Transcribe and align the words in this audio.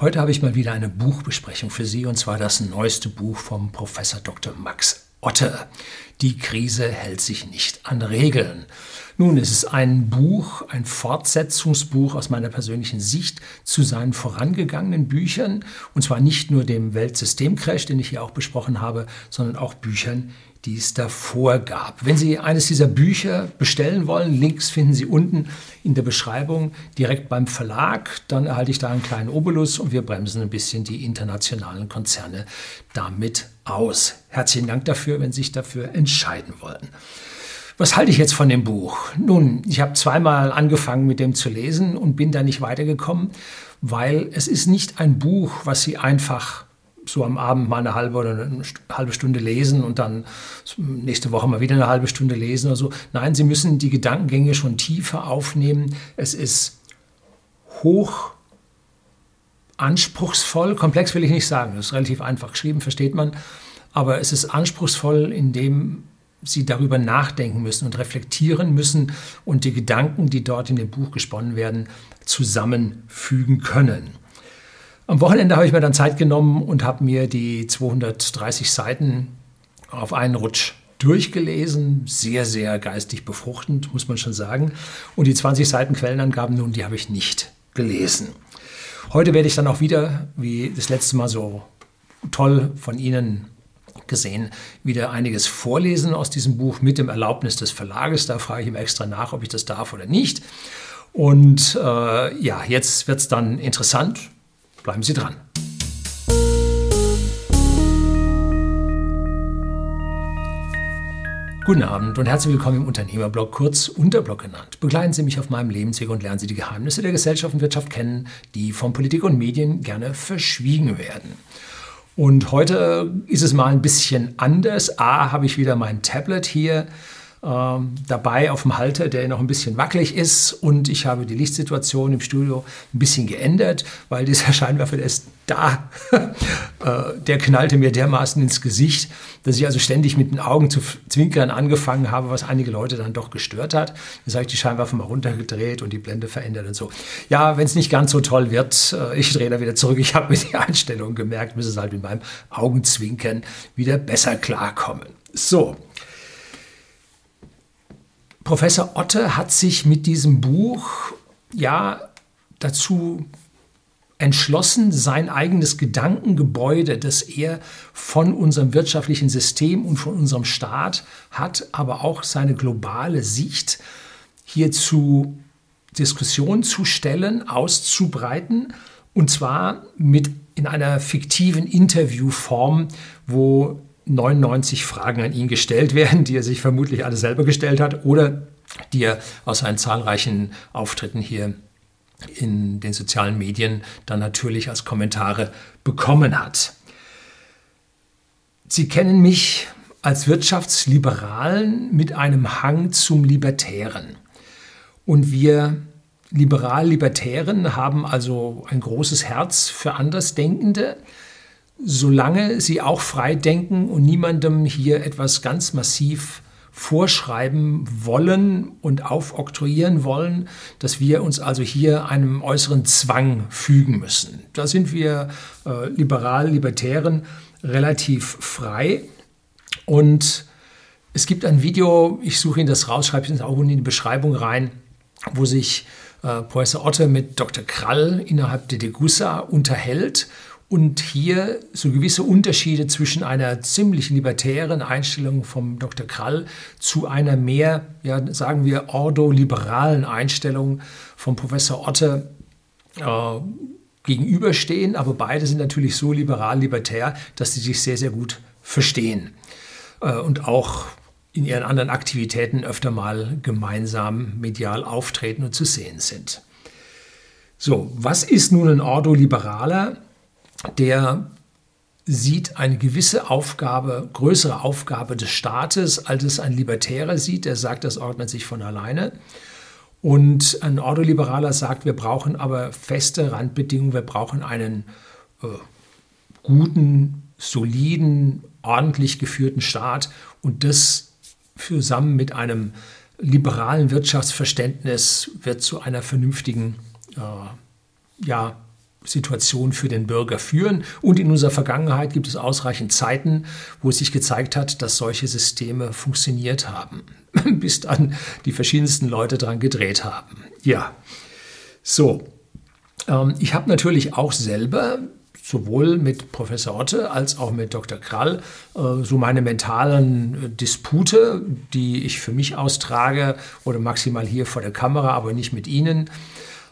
Heute 0.00 0.20
habe 0.20 0.30
ich 0.30 0.42
mal 0.42 0.54
wieder 0.54 0.70
eine 0.70 0.88
Buchbesprechung 0.88 1.70
für 1.70 1.84
Sie 1.84 2.06
und 2.06 2.16
zwar 2.16 2.38
das 2.38 2.60
neueste 2.60 3.08
Buch 3.08 3.36
vom 3.36 3.72
Professor 3.72 4.20
Dr. 4.20 4.54
Max 4.56 5.08
Otte. 5.20 5.66
Die 6.20 6.38
Krise 6.38 6.88
hält 6.88 7.20
sich 7.20 7.50
nicht 7.50 7.80
an 7.82 8.02
Regeln. 8.02 8.66
Nun, 9.16 9.36
es 9.36 9.50
ist 9.50 9.64
ein 9.64 10.08
Buch, 10.08 10.62
ein 10.68 10.84
Fortsetzungsbuch 10.84 12.14
aus 12.14 12.30
meiner 12.30 12.48
persönlichen 12.48 13.00
Sicht 13.00 13.40
zu 13.64 13.82
seinen 13.82 14.12
vorangegangenen 14.12 15.08
Büchern 15.08 15.64
und 15.94 16.02
zwar 16.02 16.20
nicht 16.20 16.52
nur 16.52 16.62
dem 16.62 16.94
Weltsystemcrash, 16.94 17.86
den 17.86 17.98
ich 17.98 18.10
hier 18.10 18.22
auch 18.22 18.30
besprochen 18.30 18.80
habe, 18.80 19.06
sondern 19.30 19.56
auch 19.56 19.74
Büchern, 19.74 20.32
die 20.64 20.76
es 20.76 20.94
davor 20.94 21.60
gab. 21.60 22.04
Wenn 22.04 22.16
Sie 22.16 22.38
eines 22.38 22.66
dieser 22.66 22.88
Bücher 22.88 23.48
bestellen 23.58 24.06
wollen, 24.06 24.38
Links 24.38 24.70
finden 24.70 24.92
Sie 24.92 25.06
unten 25.06 25.46
in 25.84 25.94
der 25.94 26.02
Beschreibung 26.02 26.72
direkt 26.98 27.28
beim 27.28 27.46
Verlag. 27.46 28.20
Dann 28.28 28.46
erhalte 28.46 28.70
ich 28.70 28.78
da 28.78 28.88
einen 28.88 29.02
kleinen 29.02 29.28
Obolus 29.28 29.78
und 29.78 29.92
wir 29.92 30.02
bremsen 30.02 30.42
ein 30.42 30.50
bisschen 30.50 30.84
die 30.84 31.04
internationalen 31.04 31.88
Konzerne 31.88 32.44
damit 32.92 33.48
aus. 33.64 34.16
Herzlichen 34.28 34.66
Dank 34.66 34.84
dafür, 34.84 35.20
wenn 35.20 35.32
Sie 35.32 35.42
sich 35.42 35.52
dafür 35.52 35.94
entscheiden 35.94 36.54
wollen. 36.60 36.88
Was 37.78 37.96
halte 37.96 38.10
ich 38.10 38.18
jetzt 38.18 38.34
von 38.34 38.48
dem 38.48 38.64
Buch? 38.64 38.98
Nun, 39.16 39.62
ich 39.68 39.80
habe 39.80 39.92
zweimal 39.92 40.50
angefangen 40.50 41.06
mit 41.06 41.20
dem 41.20 41.36
zu 41.36 41.48
lesen 41.48 41.96
und 41.96 42.16
bin 42.16 42.32
da 42.32 42.42
nicht 42.42 42.60
weitergekommen, 42.60 43.30
weil 43.80 44.28
es 44.32 44.48
ist 44.48 44.66
nicht 44.66 44.98
ein 44.98 45.20
Buch, 45.20 45.60
was 45.62 45.82
Sie 45.82 45.96
einfach 45.96 46.64
so 47.08 47.24
am 47.24 47.38
Abend 47.38 47.68
mal 47.68 47.78
eine 47.78 47.94
halbe 47.94 48.18
oder 48.18 48.30
eine 48.30 48.62
halbe 48.90 49.12
Stunde 49.12 49.40
lesen 49.40 49.82
und 49.82 49.98
dann 49.98 50.24
nächste 50.76 51.30
Woche 51.30 51.48
mal 51.48 51.60
wieder 51.60 51.74
eine 51.74 51.86
halbe 51.86 52.06
Stunde 52.06 52.34
lesen 52.34 52.68
oder 52.68 52.76
so. 52.76 52.90
Nein, 53.12 53.34
Sie 53.34 53.44
müssen 53.44 53.78
die 53.78 53.90
Gedankengänge 53.90 54.54
schon 54.54 54.76
tiefer 54.76 55.26
aufnehmen. 55.26 55.94
Es 56.16 56.34
ist 56.34 56.78
hoch 57.82 58.32
anspruchsvoll, 59.76 60.74
komplex 60.74 61.14
will 61.14 61.24
ich 61.24 61.30
nicht 61.30 61.46
sagen, 61.46 61.76
das 61.76 61.86
ist 61.86 61.92
relativ 61.92 62.20
einfach 62.20 62.52
geschrieben, 62.52 62.80
versteht 62.80 63.14
man, 63.14 63.32
aber 63.92 64.20
es 64.20 64.32
ist 64.32 64.46
anspruchsvoll, 64.46 65.32
indem 65.32 66.04
Sie 66.42 66.64
darüber 66.64 66.98
nachdenken 66.98 67.62
müssen 67.62 67.86
und 67.86 67.98
reflektieren 67.98 68.72
müssen 68.72 69.12
und 69.44 69.64
die 69.64 69.72
Gedanken, 69.72 70.30
die 70.30 70.44
dort 70.44 70.70
in 70.70 70.76
dem 70.76 70.88
Buch 70.88 71.10
gesponnen 71.10 71.56
werden, 71.56 71.88
zusammenfügen 72.24 73.60
können. 73.60 74.10
Am 75.08 75.22
Wochenende 75.22 75.56
habe 75.56 75.64
ich 75.64 75.72
mir 75.72 75.80
dann 75.80 75.94
Zeit 75.94 76.18
genommen 76.18 76.62
und 76.62 76.84
habe 76.84 77.02
mir 77.02 77.28
die 77.28 77.66
230 77.66 78.70
Seiten 78.70 79.28
auf 79.90 80.12
einen 80.12 80.34
Rutsch 80.34 80.74
durchgelesen. 80.98 82.02
Sehr, 82.06 82.44
sehr 82.44 82.78
geistig 82.78 83.24
befruchtend, 83.24 83.90
muss 83.94 84.06
man 84.06 84.18
schon 84.18 84.34
sagen. 84.34 84.72
Und 85.16 85.26
die 85.26 85.32
20 85.32 85.66
Seiten 85.66 85.94
Quellenangaben 85.94 86.56
nun, 86.56 86.72
die 86.72 86.84
habe 86.84 86.94
ich 86.94 87.08
nicht 87.08 87.50
gelesen. 87.72 88.28
Heute 89.10 89.32
werde 89.32 89.48
ich 89.48 89.54
dann 89.54 89.66
auch 89.66 89.80
wieder, 89.80 90.28
wie 90.36 90.74
das 90.76 90.90
letzte 90.90 91.16
Mal 91.16 91.28
so 91.28 91.62
toll 92.30 92.72
von 92.76 92.98
Ihnen 92.98 93.46
gesehen, 94.08 94.50
wieder 94.84 95.10
einiges 95.10 95.46
vorlesen 95.46 96.12
aus 96.12 96.28
diesem 96.28 96.58
Buch 96.58 96.82
mit 96.82 96.98
dem 96.98 97.08
Erlaubnis 97.08 97.56
des 97.56 97.70
Verlages. 97.70 98.26
Da 98.26 98.38
frage 98.38 98.60
ich 98.60 98.68
ihm 98.68 98.76
extra 98.76 99.06
nach, 99.06 99.32
ob 99.32 99.42
ich 99.42 99.48
das 99.48 99.64
darf 99.64 99.94
oder 99.94 100.04
nicht. 100.04 100.42
Und 101.14 101.78
äh, 101.82 102.38
ja, 102.42 102.62
jetzt 102.68 103.08
wird 103.08 103.20
es 103.20 103.28
dann 103.28 103.58
interessant. 103.58 104.20
Bleiben 104.88 105.02
Sie 105.02 105.12
dran. 105.12 105.36
Guten 111.66 111.82
Abend 111.82 112.18
und 112.18 112.24
herzlich 112.24 112.54
willkommen 112.54 112.78
im 112.78 112.86
Unternehmerblog, 112.86 113.52
kurz 113.52 113.88
Unterblog 113.88 114.40
genannt. 114.40 114.80
Begleiten 114.80 115.12
Sie 115.12 115.22
mich 115.24 115.38
auf 115.38 115.50
meinem 115.50 115.68
Lebensweg 115.68 116.08
und 116.08 116.22
lernen 116.22 116.38
Sie 116.38 116.46
die 116.46 116.54
Geheimnisse 116.54 117.02
der 117.02 117.12
Gesellschaft 117.12 117.52
und 117.52 117.60
Wirtschaft 117.60 117.90
kennen, 117.90 118.28
die 118.54 118.72
von 118.72 118.94
Politik 118.94 119.24
und 119.24 119.36
Medien 119.36 119.82
gerne 119.82 120.14
verschwiegen 120.14 120.96
werden. 120.96 121.34
Und 122.16 122.50
heute 122.50 123.12
ist 123.26 123.42
es 123.42 123.52
mal 123.52 123.66
ein 123.66 123.82
bisschen 123.82 124.32
anders. 124.38 124.98
A, 124.98 125.32
habe 125.32 125.44
ich 125.44 125.58
wieder 125.58 125.76
mein 125.76 126.00
Tablet 126.00 126.46
hier 126.46 126.86
ähm, 127.42 127.94
dabei 128.06 128.50
auf 128.50 128.62
dem 128.62 128.78
Halter, 128.78 129.08
der 129.08 129.28
noch 129.28 129.38
ein 129.38 129.46
bisschen 129.46 129.76
wackelig 129.76 130.16
ist. 130.16 130.52
Und 130.52 130.88
ich 130.88 131.06
habe 131.06 131.26
die 131.26 131.34
Lichtsituation 131.34 132.12
im 132.12 132.20
Studio 132.20 132.64
ein 132.92 132.98
bisschen 132.98 133.26
geändert, 133.26 133.84
weil 134.08 134.24
dieser 134.24 134.52
Scheinwerfer, 134.52 134.96
der 134.96 135.06
ist 135.06 135.26
da, 135.46 135.88
äh, 136.12 137.18
der 137.26 137.38
knallte 137.38 137.78
mir 137.78 137.90
dermaßen 137.90 138.42
ins 138.42 138.60
Gesicht, 138.60 139.10
dass 139.44 139.56
ich 139.56 139.66
also 139.66 139.78
ständig 139.78 140.16
mit 140.16 140.30
den 140.30 140.40
Augen 140.40 140.68
zu 140.68 140.80
zwinkern 141.08 141.50
angefangen 141.50 142.10
habe, 142.10 142.28
was 142.30 142.44
einige 142.44 142.70
Leute 142.70 142.96
dann 142.96 143.12
doch 143.12 143.30
gestört 143.30 143.72
hat. 143.72 143.94
Jetzt 144.26 144.34
habe 144.34 144.42
ich 144.42 144.48
die 144.48 144.56
Scheinwerfer 144.56 144.96
mal 144.96 145.04
runtergedreht 145.04 145.80
und 145.80 145.92
die 145.92 145.98
Blende 145.98 146.28
verändert 146.28 146.66
und 146.66 146.74
so. 146.74 146.90
Ja, 147.28 147.56
wenn 147.56 147.64
es 147.64 147.74
nicht 147.74 147.90
ganz 147.90 148.10
so 148.10 148.20
toll 148.20 148.50
wird, 148.50 148.94
äh, 148.98 149.18
ich 149.18 149.32
drehe 149.32 149.48
da 149.48 149.60
wieder 149.60 149.74
zurück. 149.74 149.98
Ich 149.98 150.14
habe 150.14 150.32
mir 150.32 150.38
die 150.38 150.56
Einstellung 150.56 151.14
gemerkt, 151.14 151.56
müssen 151.56 151.70
es 151.70 151.76
halt 151.76 151.92
mit 151.92 152.02
meinem 152.02 152.20
Augenzwinkern 152.50 153.42
wieder 153.74 153.96
besser 153.96 154.36
klarkommen. 154.36 155.08
So, 155.32 155.76
Professor 158.48 158.92
Otte 158.96 159.36
hat 159.36 159.52
sich 159.52 159.84
mit 159.84 160.06
diesem 160.06 160.40
Buch 160.40 161.12
ja 161.52 162.00
dazu 162.60 163.26
entschlossen, 164.16 164.90
sein 164.90 165.28
eigenes 165.28 165.76
Gedankengebäude, 165.76 166.96
das 166.96 167.20
er 167.20 167.60
von 167.92 168.32
unserem 168.32 168.72
wirtschaftlichen 168.72 169.28
System 169.28 169.84
und 169.84 169.98
von 169.98 170.14
unserem 170.14 170.46
Staat 170.46 171.04
hat, 171.30 171.68
aber 171.72 172.02
auch 172.02 172.22
seine 172.22 172.54
globale 172.54 173.22
Sicht 173.22 173.80
hier 174.46 174.72
zu 174.72 175.36
Diskussion 175.98 176.62
zu 176.62 176.86
stellen, 176.86 177.46
auszubreiten, 177.46 178.72
und 179.12 179.28
zwar 179.28 179.82
mit 179.98 180.30
in 180.54 180.66
einer 180.66 181.00
fiktiven 181.00 181.66
Interviewform, 181.66 182.88
wo 183.26 183.78
99 184.08 184.84
Fragen 184.84 185.22
an 185.22 185.32
ihn 185.32 185.48
gestellt 185.48 185.94
werden, 185.94 186.24
die 186.24 186.36
er 186.36 186.42
sich 186.42 186.60
vermutlich 186.60 187.04
alle 187.04 187.16
selber 187.16 187.44
gestellt 187.44 187.80
hat 187.80 188.04
oder 188.04 188.42
die 188.92 189.04
er 189.04 189.18
aus 189.44 189.60
seinen 189.60 189.78
zahlreichen 189.78 190.52
Auftritten 190.72 191.20
hier 191.20 191.54
in 192.34 192.80
den 192.80 192.92
sozialen 192.92 193.38
Medien 193.38 193.82
dann 194.06 194.18
natürlich 194.18 194.68
als 194.68 194.84
Kommentare 194.84 195.52
bekommen 195.84 196.38
hat. 196.38 196.74
Sie 198.68 198.88
kennen 198.88 199.20
mich 199.20 199.68
als 200.02 200.28
Wirtschaftsliberalen 200.28 201.94
mit 201.94 202.12
einem 202.12 202.62
Hang 202.62 202.92
zum 202.92 203.24
Libertären. 203.24 204.16
Und 205.06 205.30
wir 205.32 205.76
Liberal-Libertären 206.30 207.74
haben 207.76 208.04
also 208.04 208.66
ein 208.68 208.80
großes 208.80 209.24
Herz 209.24 209.68
für 209.68 209.94
Andersdenkende, 209.94 210.98
solange 211.84 212.60
sie 212.60 212.80
auch 212.80 213.00
frei 213.00 213.34
denken 213.34 213.88
und 213.88 214.02
niemandem 214.02 214.64
hier 214.64 215.04
etwas 215.04 215.42
ganz 215.42 215.72
massiv 215.72 216.42
vorschreiben 216.78 217.84
wollen 218.04 218.72
und 218.82 219.04
aufoktroyieren 219.04 220.04
wollen, 220.04 220.48
dass 220.78 221.00
wir 221.00 221.24
uns 221.24 221.40
also 221.40 221.62
hier 221.62 222.06
einem 222.06 222.42
äußeren 222.42 222.84
Zwang 222.84 223.46
fügen 223.48 223.98
müssen. 223.98 224.44
Da 224.52 224.66
sind 224.68 224.92
wir 224.92 225.28
äh, 225.66 225.88
liberal, 225.88 226.48
libertären 226.48 227.24
relativ 227.64 228.36
frei. 228.40 229.02
Und 229.86 230.44
es 231.14 231.26
gibt 231.26 231.44
ein 231.44 231.62
Video, 231.62 232.20
ich 232.22 232.38
suche 232.38 232.60
Ihnen 232.60 232.68
das 232.68 232.88
raus, 232.88 233.08
schreibe 233.08 233.32
es 233.32 233.40
auch 233.40 233.58
in 233.58 233.68
die 233.68 233.76
Beschreibung 233.76 234.36
rein, 234.36 234.70
wo 235.34 235.44
sich 235.44 235.84
äh, 236.22 236.42
Professor 236.42 236.84
Otte 236.84 237.08
mit 237.08 237.40
Dr. 237.40 237.64
Krall 237.64 238.22
innerhalb 238.24 238.68
der 238.68 238.78
Degussa 238.78 239.38
unterhält 239.38 240.28
und 240.68 241.00
hier 241.00 241.60
so 241.72 241.90
gewisse 241.90 242.22
Unterschiede 242.22 242.86
zwischen 242.86 243.22
einer 243.22 243.62
ziemlich 243.62 244.10
libertären 244.10 244.82
Einstellung 244.82 245.44
vom 245.44 245.78
Dr. 245.78 246.06
Krall 246.06 246.44
zu 246.78 247.06
einer 247.06 247.36
mehr, 247.36 247.86
ja, 248.02 248.22
sagen 248.34 248.66
wir, 248.66 248.90
ordoliberalen 248.90 250.04
Einstellung 250.04 250.80
vom 251.16 251.36
Professor 251.36 251.88
Otte 251.88 252.28
äh, 252.96 253.40
gegenüberstehen. 254.04 254.94
Aber 254.94 255.14
beide 255.14 255.46
sind 255.46 255.58
natürlich 255.58 255.96
so 255.96 256.12
liberal-libertär, 256.12 257.16
dass 257.36 257.54
sie 257.54 257.60
sich 257.60 257.80
sehr, 257.80 257.96
sehr 257.96 258.10
gut 258.10 258.38
verstehen 258.60 259.30
äh, 260.02 260.16
und 260.16 260.46
auch 260.46 260.84
in 261.32 261.46
ihren 261.46 261.62
anderen 261.62 261.88
Aktivitäten 261.88 262.64
öfter 262.64 262.90
mal 262.90 263.38
gemeinsam 263.42 264.38
medial 264.38 264.84
auftreten 264.84 265.44
und 265.44 265.54
zu 265.54 265.64
sehen 265.64 266.00
sind. 266.00 266.42
So, 267.56 267.90
was 267.94 268.22
ist 268.22 268.52
nun 268.52 268.68
ein 268.68 268.80
Ordoliberaler? 268.80 269.96
Der 270.76 271.30
sieht 272.04 272.56
eine 272.56 272.78
gewisse 272.78 273.28
Aufgabe, 273.30 274.08
größere 274.12 274.62
Aufgabe 274.62 275.14
des 275.14 275.28
Staates, 275.28 276.06
als 276.06 276.24
es 276.24 276.40
ein 276.40 276.54
Libertärer 276.54 277.18
sieht. 277.18 277.44
Der 277.44 277.54
sagt, 277.54 277.84
das 277.84 277.98
ordnet 277.98 278.30
sich 278.30 278.46
von 278.46 278.62
alleine. 278.62 279.12
Und 280.00 280.58
ein 280.62 280.78
Ordoliberaler 280.78 281.52
sagt, 281.52 281.84
wir 281.84 281.94
brauchen 281.94 282.36
aber 282.36 282.72
feste 282.72 283.32
Randbedingungen, 283.32 283.92
wir 283.92 284.02
brauchen 284.02 284.42
einen 284.42 284.84
äh, 285.42 285.48
guten, 286.42 287.24
soliden, 287.36 288.44
ordentlich 288.62 289.18
geführten 289.18 289.60
Staat 289.60 290.10
und 290.40 290.64
das 290.64 291.12
zusammen 291.56 292.16
mit 292.16 292.32
einem 292.32 292.72
liberalen 293.18 293.90
Wirtschaftsverständnis 293.90 295.30
wird 295.42 295.62
zu 295.62 295.80
einer 295.80 296.02
vernünftigen 296.02 296.76
äh, 297.16 298.26
ja, 298.26 298.56
Situation 299.04 299.72
für 299.72 299.88
den 299.88 300.06
Bürger 300.06 300.38
führen. 300.38 300.84
Und 301.00 301.18
in 301.18 301.30
unserer 301.30 301.50
Vergangenheit 301.50 302.12
gibt 302.12 302.26
es 302.26 302.36
ausreichend 302.36 302.92
Zeiten, 302.92 303.44
wo 303.82 303.90
es 303.90 303.98
sich 303.98 304.12
gezeigt 304.12 304.56
hat, 304.56 304.82
dass 304.82 304.96
solche 304.96 305.28
Systeme 305.28 305.92
funktioniert 305.92 306.68
haben, 306.68 307.02
bis 307.60 307.80
dann 307.80 308.14
die 308.44 308.52
verschiedensten 308.52 309.08
Leute 309.08 309.38
dran 309.38 309.60
gedreht 309.60 310.04
haben. 310.04 310.44
Ja, 310.62 310.94
so. 311.82 312.22
Ähm, 313.06 313.34
ich 313.38 313.54
habe 313.54 313.68
natürlich 313.68 314.14
auch 314.14 314.32
selber 314.32 314.98
sowohl 315.48 315.96
mit 315.96 316.30
Professor 316.30 316.76
Otte 316.76 317.10
als 317.10 317.38
auch 317.38 317.52
mit 317.52 317.72
Dr. 317.72 317.98
Krall 317.98 318.42
äh, 318.74 319.02
so 319.02 319.16
meine 319.16 319.40
mentalen 319.40 320.44
äh, 320.44 320.48
Dispute, 320.50 321.42
die 321.72 322.04
ich 322.04 322.20
für 322.20 322.32
mich 322.32 322.56
austrage 322.56 323.36
oder 323.64 323.78
maximal 323.78 324.26
hier 324.26 324.44
vor 324.44 324.60
der 324.60 324.72
Kamera, 324.72 325.12
aber 325.12 325.32
nicht 325.32 325.52
mit 325.52 325.66
Ihnen. 325.66 326.10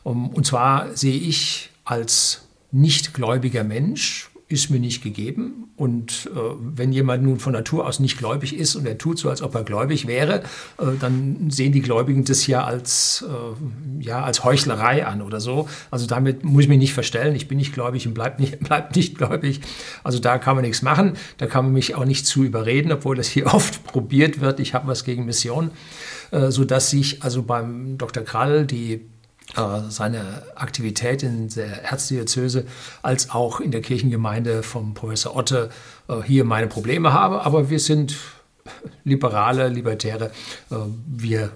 Um, 0.02 0.28
und 0.28 0.46
zwar 0.46 0.94
sehe 0.94 1.19
ich 1.19 1.70
als 1.87 2.43
nichtgläubiger 2.73 3.65
Mensch 3.65 4.31
ist 4.49 4.71
mir 4.71 4.79
nicht 4.79 5.03
gegeben. 5.03 5.73
Und 5.77 6.31
äh, 6.33 6.38
wenn 6.61 6.93
jemand 6.93 7.25
nun 7.25 7.41
von 7.41 7.53
Natur 7.53 7.85
aus 7.87 7.99
nicht 7.99 8.17
gläubig 8.17 8.56
ist 8.56 8.77
und 8.77 8.87
er 8.87 8.97
tut 8.97 9.19
so, 9.19 9.29
als 9.29 9.43
ob 9.43 9.55
er 9.56 9.65
gläubig 9.65 10.06
wäre, 10.06 10.44
äh, 10.79 10.85
dann 11.00 11.50
sehen 11.50 11.73
die 11.73 11.81
Gläubigen 11.81 12.25
das 12.25 12.47
ja 12.47 12.62
als, 12.62 13.25
äh, 13.29 14.05
ja 14.05 14.23
als 14.23 14.44
Heuchlerei 14.44 15.05
an 15.05 15.21
oder 15.21 15.41
so. 15.41 15.69
Also 15.91 16.06
damit 16.06 16.44
muss 16.44 16.62
ich 16.62 16.69
mich 16.69 16.79
nicht 16.79 16.94
verstellen. 16.94 17.35
Ich 17.35 17.49
bin 17.49 17.59
nicht 17.59 17.75
gläubig 17.75 18.06
und 18.06 18.15
bleib 18.15 18.38
nicht, 18.38 18.61
bleib 18.61 18.94
nicht 18.94 19.19
gläubig. 19.19 19.61
Also 20.05 20.21
da 20.21 20.38
kann 20.38 20.55
man 20.55 20.65
nichts 20.65 20.83
machen. 20.83 21.15
Da 21.38 21.47
kann 21.47 21.65
man 21.65 21.75
mich 21.75 21.97
auch 21.97 22.05
nicht 22.05 22.25
zu 22.25 22.44
überreden, 22.44 22.93
obwohl 22.93 23.17
das 23.17 23.27
hier 23.27 23.47
oft 23.53 23.83
probiert 23.85 24.41
wird. 24.41 24.61
Ich 24.61 24.75
habe 24.75 24.87
was 24.87 25.03
gegen 25.03 25.25
Mission, 25.25 25.73
äh, 26.31 26.53
sodass 26.53 26.91
sich 26.91 27.25
also 27.25 27.43
beim 27.43 27.99
Dr. 27.99 28.23
Krall 28.23 28.65
die 28.65 29.00
seine 29.88 30.43
Aktivität 30.55 31.23
in 31.23 31.49
der 31.49 31.85
Erzdiözese 31.85 32.67
als 33.03 33.31
auch 33.31 33.61
in 33.61 33.70
der 33.70 33.81
Kirchengemeinde 33.81 34.62
vom 34.62 34.94
Professor 34.94 35.35
Otte 35.35 35.70
äh, 36.08 36.23
hier 36.23 36.44
meine 36.44 36.67
Probleme 36.67 37.12
habe. 37.12 37.44
Aber 37.44 37.70
wir 37.70 37.81
sind 37.81 38.17
Liberale, 39.05 39.69
Libertäre. 39.69 40.31
Äh, 40.70 40.76
wir 41.06 41.53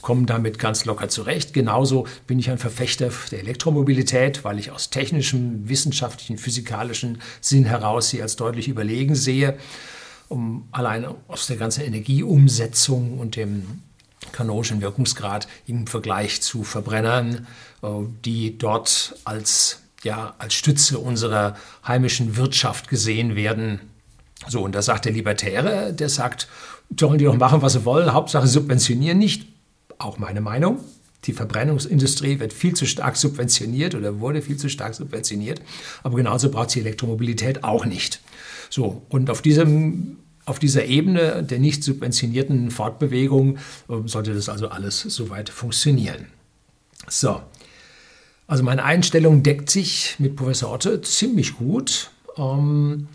kommen 0.00 0.26
damit 0.26 0.58
ganz 0.58 0.84
locker 0.84 1.08
zurecht. 1.08 1.54
Genauso 1.54 2.06
bin 2.26 2.38
ich 2.38 2.50
ein 2.50 2.58
Verfechter 2.58 3.10
der 3.30 3.40
Elektromobilität, 3.40 4.44
weil 4.44 4.58
ich 4.58 4.70
aus 4.70 4.90
technischem, 4.90 5.68
wissenschaftlichen, 5.68 6.36
physikalischen 6.36 7.22
Sinn 7.40 7.64
heraus 7.64 8.10
sie 8.10 8.20
als 8.20 8.36
deutlich 8.36 8.68
überlegen 8.68 9.14
sehe. 9.14 9.56
Um, 10.28 10.68
allein 10.72 11.06
aus 11.28 11.46
der 11.46 11.56
ganzen 11.56 11.84
Energieumsetzung 11.84 13.18
und 13.18 13.36
dem 13.36 13.82
kanonischen 14.32 14.80
Wirkungsgrad 14.80 15.48
im 15.66 15.86
Vergleich 15.86 16.42
zu 16.42 16.64
Verbrennern, 16.64 17.46
äh, 17.82 17.88
die 18.24 18.58
dort 18.58 19.16
als, 19.24 19.82
ja, 20.02 20.34
als 20.38 20.54
Stütze 20.54 20.98
unserer 20.98 21.56
heimischen 21.86 22.36
Wirtschaft 22.36 22.88
gesehen 22.88 23.36
werden. 23.36 23.80
So, 24.48 24.62
und 24.62 24.74
da 24.74 24.82
sagt 24.82 25.04
der 25.04 25.12
Libertäre, 25.12 25.92
der 25.92 26.08
sagt, 26.08 26.48
sollen 26.98 27.18
die 27.18 27.24
doch 27.24 27.36
machen, 27.36 27.62
was 27.62 27.72
sie 27.72 27.84
wollen, 27.84 28.12
Hauptsache 28.12 28.46
subventionieren 28.46 29.18
nicht. 29.18 29.46
Auch 29.98 30.18
meine 30.18 30.40
Meinung. 30.40 30.80
Die 31.24 31.32
Verbrennungsindustrie 31.32 32.38
wird 32.38 32.52
viel 32.52 32.74
zu 32.74 32.84
stark 32.84 33.16
subventioniert 33.16 33.94
oder 33.94 34.20
wurde 34.20 34.42
viel 34.42 34.56
zu 34.58 34.68
stark 34.68 34.94
subventioniert. 34.94 35.62
Aber 36.02 36.16
genauso 36.16 36.50
braucht 36.50 36.74
die 36.74 36.80
Elektromobilität 36.80 37.64
auch 37.64 37.86
nicht. 37.86 38.20
So, 38.68 39.02
und 39.08 39.30
auf 39.30 39.40
diesem 39.40 40.18
auf 40.46 40.58
dieser 40.58 40.84
Ebene 40.84 41.42
der 41.42 41.58
nicht 41.58 41.82
subventionierten 41.82 42.70
Fortbewegung 42.70 43.58
ähm, 43.88 44.08
sollte 44.08 44.34
das 44.34 44.48
also 44.48 44.68
alles 44.68 45.00
soweit 45.00 45.48
funktionieren. 45.48 46.26
So, 47.08 47.40
also 48.46 48.62
meine 48.62 48.84
Einstellung 48.84 49.42
deckt 49.42 49.70
sich 49.70 50.16
mit 50.18 50.36
Professor 50.36 50.72
Otte 50.72 51.00
ziemlich 51.00 51.56
gut, 51.56 52.10
ähm, 52.36 53.08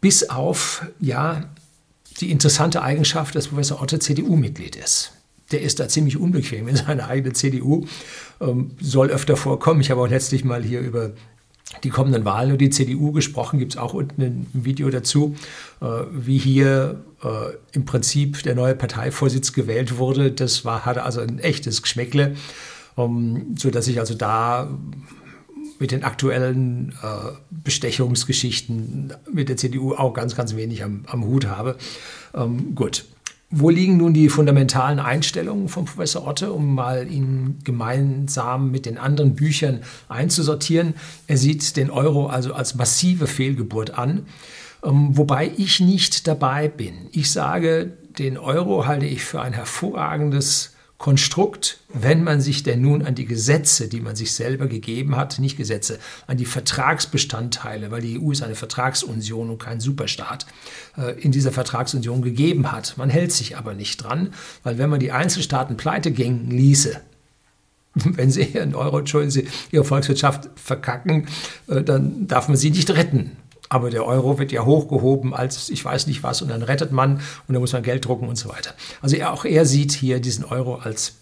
bis 0.00 0.28
auf 0.28 0.86
ja 1.00 1.48
die 2.20 2.30
interessante 2.30 2.82
Eigenschaft, 2.82 3.34
dass 3.34 3.48
Professor 3.48 3.82
Otte 3.82 3.98
CDU-Mitglied 3.98 4.76
ist. 4.76 5.12
Der 5.52 5.62
ist 5.62 5.78
da 5.78 5.88
ziemlich 5.88 6.16
unbequem 6.16 6.66
in 6.66 6.76
seiner 6.76 7.08
eigenen 7.08 7.34
CDU, 7.34 7.86
ähm, 8.40 8.72
soll 8.80 9.10
öfter 9.10 9.36
vorkommen. 9.36 9.80
Ich 9.80 9.90
habe 9.90 10.00
auch 10.00 10.08
letztlich 10.08 10.44
mal 10.44 10.64
hier 10.64 10.80
über 10.80 11.12
die 11.84 11.90
kommenden 11.90 12.24
Wahlen 12.24 12.52
und 12.52 12.58
die 12.58 12.70
CDU 12.70 13.12
gesprochen, 13.12 13.58
gibt 13.58 13.72
es 13.72 13.78
auch 13.78 13.94
unten 13.94 14.22
ein 14.22 14.46
Video 14.52 14.90
dazu, 14.90 15.36
äh, 15.80 15.86
wie 16.12 16.38
hier 16.38 17.04
äh, 17.22 17.56
im 17.72 17.84
Prinzip 17.84 18.42
der 18.42 18.54
neue 18.54 18.74
Parteivorsitz 18.74 19.52
gewählt 19.52 19.98
wurde. 19.98 20.30
Das 20.32 20.64
war, 20.64 20.84
hatte 20.84 21.02
also 21.02 21.20
ein 21.20 21.38
echtes 21.38 21.82
Geschmäckle, 21.82 22.36
um, 22.94 23.56
sodass 23.56 23.88
ich 23.88 23.98
also 23.98 24.14
da 24.14 24.68
mit 25.78 25.90
den 25.90 26.04
aktuellen 26.04 26.94
äh, 27.02 27.32
Bestechungsgeschichten 27.50 29.12
mit 29.30 29.48
der 29.48 29.56
CDU 29.56 29.94
auch 29.94 30.14
ganz, 30.14 30.34
ganz 30.34 30.56
wenig 30.56 30.82
am, 30.82 31.04
am 31.06 31.24
Hut 31.24 31.46
habe. 31.46 31.76
Ähm, 32.34 32.74
gut. 32.74 33.04
Wo 33.50 33.70
liegen 33.70 33.96
nun 33.96 34.12
die 34.12 34.28
fundamentalen 34.28 34.98
Einstellungen 34.98 35.68
von 35.68 35.84
Professor 35.84 36.26
Otte, 36.26 36.52
um 36.52 36.74
mal 36.74 37.08
ihn 37.08 37.58
gemeinsam 37.62 38.72
mit 38.72 38.86
den 38.86 38.98
anderen 38.98 39.36
Büchern 39.36 39.82
einzusortieren? 40.08 40.94
Er 41.28 41.36
sieht 41.36 41.76
den 41.76 41.90
Euro 41.90 42.26
also 42.26 42.54
als 42.54 42.74
massive 42.74 43.28
Fehlgeburt 43.28 43.96
an, 43.96 44.26
ähm, 44.82 45.16
wobei 45.16 45.52
ich 45.56 45.78
nicht 45.78 46.26
dabei 46.26 46.68
bin. 46.68 47.08
Ich 47.12 47.30
sage, 47.30 47.92
den 48.18 48.36
Euro 48.36 48.86
halte 48.86 49.06
ich 49.06 49.22
für 49.22 49.40
ein 49.40 49.52
hervorragendes 49.52 50.75
Konstrukt, 50.98 51.78
wenn 51.92 52.24
man 52.24 52.40
sich 52.40 52.62
denn 52.62 52.80
nun 52.80 53.04
an 53.04 53.14
die 53.14 53.26
Gesetze, 53.26 53.86
die 53.86 54.00
man 54.00 54.16
sich 54.16 54.32
selber 54.32 54.66
gegeben 54.66 55.14
hat, 55.16 55.38
nicht 55.38 55.58
Gesetze, 55.58 55.98
an 56.26 56.38
die 56.38 56.46
Vertragsbestandteile, 56.46 57.90
weil 57.90 58.00
die 58.00 58.18
EU 58.18 58.30
ist 58.30 58.42
eine 58.42 58.54
Vertragsunion 58.54 59.50
und 59.50 59.58
kein 59.58 59.78
Superstaat, 59.78 60.46
äh, 60.96 61.20
in 61.20 61.32
dieser 61.32 61.52
Vertragsunion 61.52 62.22
gegeben 62.22 62.72
hat. 62.72 62.96
Man 62.96 63.10
hält 63.10 63.32
sich 63.32 63.58
aber 63.58 63.74
nicht 63.74 63.98
dran, 63.98 64.32
weil 64.62 64.78
wenn 64.78 64.88
man 64.88 65.00
die 65.00 65.12
Einzelstaaten 65.12 65.76
pleite 65.76 66.12
gängen 66.12 66.50
ließe, 66.50 66.98
wenn 67.94 68.30
sie 68.30 68.44
ihren 68.44 68.74
Euro, 68.74 68.98
entschuldigen 68.98 69.30
Sie, 69.30 69.48
ihre 69.70 69.84
Volkswirtschaft 69.84 70.48
verkacken, 70.56 71.26
äh, 71.68 71.82
dann 71.82 72.26
darf 72.26 72.48
man 72.48 72.56
sie 72.56 72.70
nicht 72.70 72.90
retten. 72.90 73.32
Aber 73.68 73.90
der 73.90 74.04
Euro 74.04 74.38
wird 74.38 74.52
ja 74.52 74.64
hochgehoben 74.64 75.34
als 75.34 75.68
ich 75.70 75.84
weiß 75.84 76.06
nicht 76.06 76.22
was 76.22 76.42
und 76.42 76.48
dann 76.48 76.62
rettet 76.62 76.92
man 76.92 77.16
und 77.16 77.54
dann 77.54 77.60
muss 77.60 77.72
man 77.72 77.82
Geld 77.82 78.04
drucken 78.04 78.28
und 78.28 78.36
so 78.36 78.48
weiter. 78.48 78.74
Also 79.02 79.16
er, 79.16 79.32
auch 79.32 79.44
er 79.44 79.66
sieht 79.66 79.92
hier 79.92 80.20
diesen 80.20 80.44
Euro 80.44 80.76
als 80.76 81.14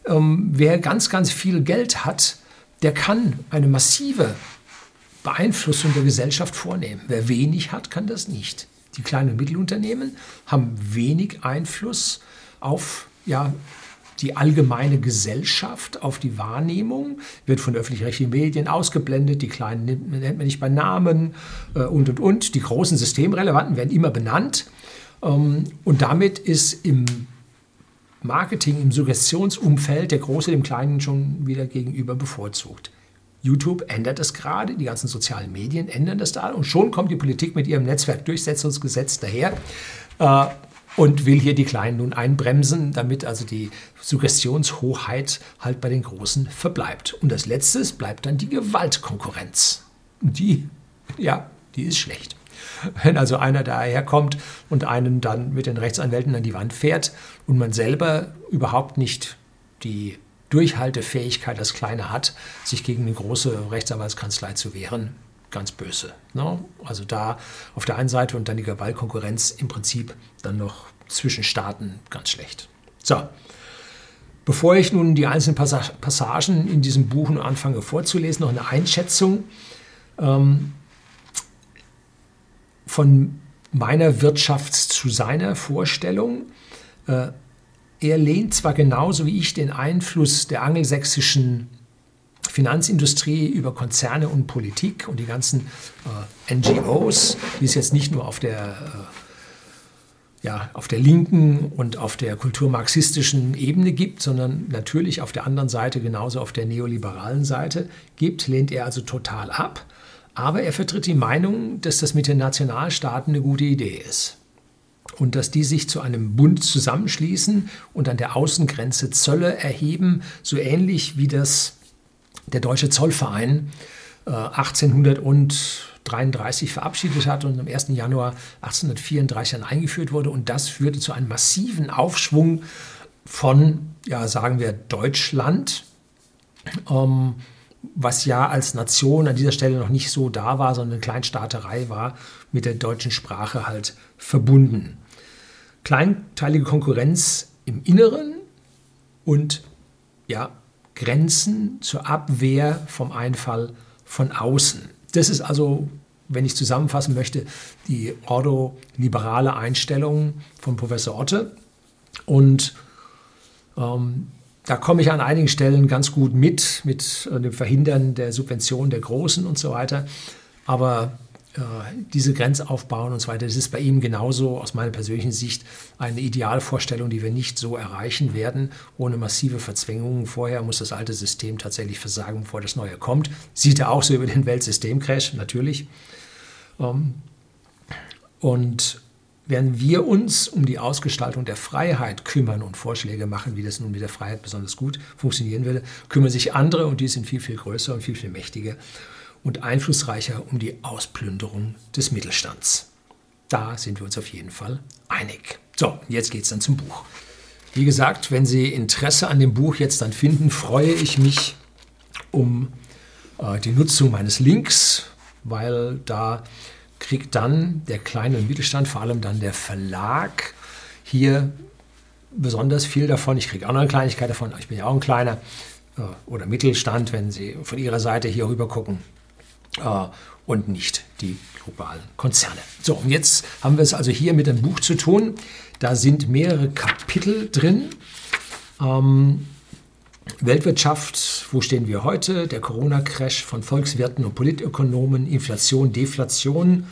ähm, 0.05 0.49
wer 0.53 0.79
ganz, 0.79 1.09
ganz 1.09 1.31
viel 1.31 1.61
Geld 1.61 2.05
hat, 2.05 2.37
der 2.81 2.93
kann 2.93 3.39
eine 3.49 3.67
massive 3.67 4.35
Beeinflussung 5.27 5.93
der 5.93 6.03
Gesellschaft 6.03 6.55
vornehmen. 6.55 7.01
Wer 7.09 7.27
wenig 7.27 7.73
hat, 7.73 7.91
kann 7.91 8.07
das 8.07 8.29
nicht. 8.29 8.67
Die 8.95 9.01
kleinen 9.01 9.31
und 9.31 9.35
Mittelunternehmen 9.35 10.15
haben 10.45 10.73
wenig 10.79 11.39
Einfluss 11.43 12.21
auf 12.61 13.07
ja, 13.25 13.53
die 14.21 14.37
allgemeine 14.37 14.99
Gesellschaft, 15.01 16.01
auf 16.01 16.17
die 16.17 16.37
Wahrnehmung, 16.37 17.19
wird 17.45 17.59
von 17.59 17.75
öffentlich-rechtlichen 17.75 18.31
Medien 18.31 18.69
ausgeblendet, 18.69 19.41
die 19.41 19.49
kleinen 19.49 19.83
nennt, 19.83 20.37
man 20.37 20.47
nicht 20.47 20.61
bei 20.61 20.69
Namen 20.69 21.35
äh, 21.75 21.81
und 21.81 22.07
und 22.07 22.21
und. 22.21 22.55
Die 22.55 22.61
großen 22.61 22.97
Systemrelevanten 22.97 23.75
werden 23.75 23.91
immer 23.91 24.11
benannt. 24.11 24.71
Ähm, 25.21 25.65
und 25.83 26.01
damit 26.01 26.39
ist 26.39 26.85
im 26.85 27.03
Marketing, 28.23 28.81
im 28.81 28.93
Suggestionsumfeld 28.93 30.11
der 30.11 30.19
Große 30.19 30.51
dem 30.51 30.63
Kleinen 30.63 31.01
schon 31.01 31.45
wieder 31.45 31.65
gegenüber 31.65 32.15
bevorzugt. 32.15 32.91
YouTube 33.41 33.85
ändert 33.87 34.19
das 34.19 34.33
gerade, 34.33 34.75
die 34.75 34.85
ganzen 34.85 35.07
sozialen 35.07 35.51
Medien 35.51 35.87
ändern 35.87 36.17
das 36.17 36.31
da 36.31 36.49
und 36.49 36.63
schon 36.63 36.91
kommt 36.91 37.11
die 37.11 37.15
Politik 37.15 37.55
mit 37.55 37.67
ihrem 37.67 37.83
Netzwerkdurchsetzungsgesetz 37.83 39.19
daher 39.19 39.53
äh, 40.19 40.45
und 40.95 41.25
will 41.25 41.39
hier 41.39 41.53
die 41.53 41.63
Kleinen 41.63 41.97
nun 41.97 42.13
einbremsen, 42.13 42.91
damit 42.91 43.23
also 43.23 43.45
die 43.45 43.69
Suggestionshoheit 44.01 45.39
halt 45.59 45.79
bei 45.79 45.89
den 45.89 46.01
Großen 46.01 46.47
verbleibt. 46.47 47.13
Und 47.13 47.31
das 47.31 47.45
Letzte 47.45 47.83
bleibt 47.93 48.25
dann 48.25 48.37
die 48.37 48.49
Gewaltkonkurrenz. 48.49 49.83
Die, 50.21 50.67
ja, 51.17 51.49
die 51.75 51.83
ist 51.83 51.99
schlecht. 51.99 52.35
Wenn 53.03 53.17
also 53.17 53.37
einer 53.37 53.63
daherkommt 53.63 54.37
und 54.69 54.83
einen 54.83 55.21
dann 55.21 55.53
mit 55.53 55.67
den 55.67 55.77
Rechtsanwälten 55.77 56.33
an 56.35 56.43
die 56.43 56.55
Wand 56.55 56.73
fährt 56.73 57.13
und 57.45 57.57
man 57.57 57.71
selber 57.71 58.33
überhaupt 58.49 58.97
nicht 58.97 59.37
die 59.83 60.17
Durchhaltefähigkeit 60.49 61.59
als 61.59 61.73
Kleine 61.73 62.09
hat, 62.09 62.33
sich 62.63 62.83
gegen 62.83 63.03
eine 63.03 63.13
große 63.13 63.71
Rechtsanwaltskanzlei 63.71 64.53
zu 64.53 64.73
wehren, 64.73 65.15
ganz 65.51 65.71
böse. 65.71 66.13
Ne? 66.33 66.63
Also 66.83 67.03
da 67.03 67.37
auf 67.75 67.85
der 67.85 67.97
einen 67.97 68.09
Seite 68.09 68.37
und 68.37 68.47
dann 68.47 68.57
die 68.57 68.63
Gewaltkonkurrenz 68.63 69.51
im 69.51 69.67
Prinzip 69.67 70.15
dann 70.41 70.57
noch 70.57 70.87
zwischen 71.07 71.43
Staaten 71.43 71.99
ganz 72.09 72.29
schlecht. 72.29 72.69
So, 73.03 73.27
bevor 74.45 74.75
ich 74.75 74.91
nun 74.93 75.15
die 75.15 75.27
einzelnen 75.27 75.55
Passagen 75.55 76.67
in 76.67 76.81
diesem 76.81 77.07
Buch 77.07 77.29
anfange 77.29 77.81
vorzulesen, 77.81 78.43
noch 78.43 78.49
eine 78.49 78.67
Einschätzung 78.67 79.45
ähm, 80.17 80.73
von 82.85 83.39
meiner 83.71 84.11
Wirtschafts- 84.21 84.89
zu 84.89 85.09
seiner 85.09 85.55
Vorstellung. 85.55 86.47
Äh, 87.07 87.29
er 87.99 88.17
lehnt 88.17 88.53
zwar 88.53 88.73
genauso 88.73 89.25
wie 89.25 89.37
ich 89.37 89.53
den 89.53 89.71
Einfluss 89.71 90.47
der 90.47 90.63
angelsächsischen 90.63 91.69
Finanzindustrie 92.47 93.47
über 93.47 93.73
Konzerne 93.73 94.29
und 94.29 94.47
Politik 94.47 95.07
und 95.07 95.19
die 95.19 95.25
ganzen 95.25 95.67
äh, 96.49 96.55
NGOs, 96.55 97.37
die 97.59 97.65
es 97.65 97.75
jetzt 97.75 97.93
nicht 97.93 98.11
nur 98.11 98.27
auf 98.27 98.39
der, 98.39 98.77
äh, 100.41 100.45
ja, 100.45 100.69
auf 100.73 100.87
der 100.87 100.99
linken 100.99 101.71
und 101.75 101.97
auf 101.97 102.17
der 102.17 102.35
kulturmarxistischen 102.35 103.55
Ebene 103.55 103.91
gibt, 103.91 104.21
sondern 104.21 104.65
natürlich 104.69 105.21
auf 105.21 105.31
der 105.31 105.45
anderen 105.45 105.69
Seite 105.69 105.99
genauso 105.99 106.39
auf 106.39 106.51
der 106.51 106.65
neoliberalen 106.65 107.45
Seite 107.45 107.89
gibt, 108.15 108.47
lehnt 108.47 108.71
er 108.71 108.85
also 108.85 109.01
total 109.01 109.51
ab. 109.51 109.85
Aber 110.33 110.61
er 110.61 110.73
vertritt 110.73 111.07
die 111.07 111.15
Meinung, 111.15 111.81
dass 111.81 111.97
das 111.97 112.13
mit 112.13 112.27
den 112.27 112.37
Nationalstaaten 112.37 113.33
eine 113.33 113.41
gute 113.41 113.65
Idee 113.65 114.03
ist 114.07 114.37
und 115.19 115.35
dass 115.35 115.51
die 115.51 115.63
sich 115.63 115.87
zu 115.89 116.01
einem 116.01 116.35
Bund 116.35 116.63
zusammenschließen 116.63 117.69
und 117.93 118.09
an 118.09 118.17
der 118.17 118.35
Außengrenze 118.35 119.09
Zölle 119.09 119.57
erheben, 119.57 120.21
so 120.43 120.57
ähnlich 120.57 121.17
wie 121.17 121.27
das 121.27 121.77
der 122.47 122.59
Deutsche 122.61 122.89
Zollverein 122.89 123.71
äh, 124.25 124.31
1833 124.31 126.71
verabschiedet 126.71 127.25
hat 127.25 127.43
und 127.45 127.59
am 127.59 127.67
1. 127.67 127.87
Januar 127.89 128.35
1834 128.61 129.59
dann 129.59 129.67
eingeführt 129.67 130.11
wurde. 130.11 130.29
Und 130.29 130.49
das 130.49 130.69
führte 130.69 130.99
zu 130.99 131.13
einem 131.13 131.27
massiven 131.27 131.89
Aufschwung 131.89 132.61
von, 133.25 133.95
ja, 134.05 134.27
sagen 134.27 134.59
wir, 134.59 134.73
Deutschland. 134.73 135.83
Ähm, 136.89 137.35
was 137.95 138.25
ja 138.25 138.47
als 138.47 138.73
Nation 138.73 139.27
an 139.27 139.35
dieser 139.35 139.51
Stelle 139.51 139.77
noch 139.77 139.89
nicht 139.89 140.11
so 140.11 140.29
da 140.29 140.59
war, 140.59 140.75
sondern 140.75 140.93
eine 140.93 141.01
Kleinstaaterei 141.01 141.89
war, 141.89 142.17
mit 142.51 142.65
der 142.65 142.73
deutschen 142.73 143.11
Sprache 143.11 143.67
halt 143.67 143.95
verbunden. 144.17 144.97
Kleinteilige 145.87 146.65
Konkurrenz 146.65 147.53
im 147.63 147.81
Inneren 147.85 148.33
und 149.23 149.63
ja, 150.27 150.49
Grenzen 150.95 151.77
zur 151.79 152.05
Abwehr 152.05 152.81
vom 152.87 153.13
Einfall 153.13 153.71
von 154.03 154.33
außen. 154.33 154.81
Das 155.13 155.29
ist 155.29 155.39
also, 155.39 155.87
wenn 156.27 156.43
ich 156.43 156.57
zusammenfassen 156.57 157.15
möchte, 157.15 157.45
die 157.87 158.13
ordoliberale 158.25 159.55
Einstellung 159.55 160.33
von 160.59 160.75
Professor 160.75 161.17
Otte. 161.17 161.55
Und 162.25 162.75
ähm, 163.77 164.27
da 164.65 164.75
komme 164.75 165.01
ich 165.01 165.09
an 165.09 165.21
einigen 165.21 165.47
Stellen 165.47 165.87
ganz 165.87 166.11
gut 166.11 166.33
mit, 166.33 166.81
mit 166.83 167.29
äh, 167.33 167.39
dem 167.39 167.53
Verhindern 167.53 168.13
der 168.13 168.33
Subvention 168.33 168.89
der 168.89 168.99
Großen 168.99 169.45
und 169.47 169.57
so 169.57 169.71
weiter. 169.71 170.05
Aber 170.65 171.17
diese 172.13 172.33
Grenze 172.33 172.69
aufbauen 172.69 173.13
und 173.13 173.19
so 173.19 173.29
weiter, 173.29 173.45
das 173.45 173.55
ist 173.55 173.69
bei 173.69 173.79
ihm 173.79 173.99
genauso 173.99 174.59
aus 174.59 174.73
meiner 174.73 174.91
persönlichen 174.91 175.31
Sicht 175.31 175.63
eine 175.97 176.19
Idealvorstellung, 176.19 177.09
die 177.09 177.21
wir 177.21 177.31
nicht 177.31 177.57
so 177.57 177.75
erreichen 177.75 178.33
werden, 178.33 178.71
ohne 178.97 179.17
massive 179.17 179.59
Verzwängungen. 179.59 180.27
Vorher 180.27 180.61
muss 180.61 180.79
das 180.79 180.91
alte 180.91 181.13
System 181.13 181.57
tatsächlich 181.57 181.99
versagen, 181.99 182.41
bevor 182.41 182.61
das 182.61 182.75
neue 182.75 182.97
kommt. 182.97 183.29
Sieht 183.53 183.79
er 183.79 183.91
auch 183.91 184.03
so 184.03 184.13
über 184.13 184.27
den 184.27 184.45
Weltsystemcrash, 184.45 185.33
natürlich. 185.33 185.87
Ähm, 186.79 187.15
und 188.39 189.01
Während 189.49 189.79
wir 189.79 190.05
uns 190.05 190.49
um 190.49 190.65
die 190.65 190.77
Ausgestaltung 190.77 191.45
der 191.45 191.55
Freiheit 191.55 192.25
kümmern 192.25 192.61
und 192.61 192.75
Vorschläge 192.75 193.27
machen, 193.27 193.55
wie 193.55 193.63
das 193.63 193.79
nun 193.79 193.91
mit 193.91 194.01
der 194.01 194.09
Freiheit 194.09 194.41
besonders 194.41 194.75
gut 194.75 194.99
funktionieren 195.15 195.63
würde, 195.63 195.83
kümmern 196.09 196.29
sich 196.29 196.53
andere 196.53 196.85
und 196.85 196.99
die 196.99 197.07
sind 197.07 197.25
viel, 197.25 197.39
viel 197.39 197.55
größer 197.55 197.93
und 197.93 198.03
viel, 198.03 198.15
viel 198.15 198.29
mächtiger 198.29 198.75
und 199.47 199.63
einflussreicher 199.63 200.43
um 200.51 200.59
die 200.59 200.75
Ausplünderung 200.81 201.75
des 201.95 202.11
Mittelstands. 202.11 202.89
Da 203.47 203.77
sind 203.77 204.01
wir 204.01 204.05
uns 204.05 204.17
auf 204.17 204.27
jeden 204.27 204.51
Fall 204.51 204.79
einig. 205.07 205.59
So, 205.77 205.97
jetzt 206.09 206.31
geht 206.31 206.43
es 206.43 206.49
dann 206.49 206.59
zum 206.59 206.75
Buch. 206.75 207.05
Wie 207.73 207.85
gesagt, 207.85 208.29
wenn 208.29 208.45
Sie 208.45 208.67
Interesse 208.67 209.29
an 209.29 209.39
dem 209.39 209.53
Buch 209.53 209.75
jetzt 209.75 210.01
dann 210.01 210.11
finden, 210.11 210.51
freue 210.51 210.91
ich 210.91 211.17
mich 211.17 211.55
um 212.31 212.73
äh, 213.37 213.57
die 213.61 213.71
Nutzung 213.71 214.11
meines 214.11 214.41
Links, 214.41 215.05
weil 215.45 216.01
da 216.03 216.43
kriegt 216.99 217.33
dann 217.33 217.83
der 217.87 217.99
kleine 217.99 218.39
und 218.39 218.49
Mittelstand, 218.49 218.89
vor 218.89 218.99
allem 218.99 219.21
dann 219.21 219.39
der 219.39 219.53
Verlag, 219.53 220.53
hier 221.05 221.53
besonders 222.31 222.85
viel 222.85 223.07
davon. 223.07 223.37
Ich 223.37 223.47
kriege 223.47 223.65
auch 223.69 223.71
noch 223.71 223.79
eine 223.79 223.87
Kleinigkeit 223.87 224.29
davon, 224.29 224.53
ich 224.59 224.67
bin 224.67 224.79
ja 224.79 224.85
auch 224.87 224.93
ein 224.93 224.99
kleiner 224.99 225.37
äh, 225.97 226.01
oder 226.25 226.47
Mittelstand, 226.47 227.13
wenn 227.13 227.31
Sie 227.31 227.55
von 227.63 227.77
Ihrer 227.77 228.01
Seite 228.01 228.27
hier 228.27 228.49
rüber 228.49 228.67
gucken 228.67 228.99
und 230.45 230.67
nicht 230.67 231.03
die 231.21 231.37
globalen 231.63 232.01
Konzerne. 232.15 232.59
So, 232.81 232.95
und 232.95 233.09
jetzt 233.09 233.45
haben 233.61 233.77
wir 233.77 233.83
es 233.83 233.93
also 233.93 234.11
hier 234.11 234.33
mit 234.33 234.47
einem 234.47 234.61
Buch 234.61 234.79
zu 234.79 234.95
tun. 234.95 235.35
Da 235.79 235.95
sind 235.95 236.29
mehrere 236.29 236.69
Kapitel 236.69 237.49
drin. 237.51 237.89
Ähm, 238.81 239.45
Weltwirtschaft, 240.39 241.47
wo 241.51 241.61
stehen 241.61 241.87
wir 241.87 242.03
heute? 242.03 242.47
Der 242.47 242.61
Corona-Crash 242.61 243.43
von 243.43 243.63
Volkswirten 243.63 244.25
und 244.25 244.35
Politökonomen, 244.35 245.27
Inflation, 245.27 245.91
Deflation 245.91 246.85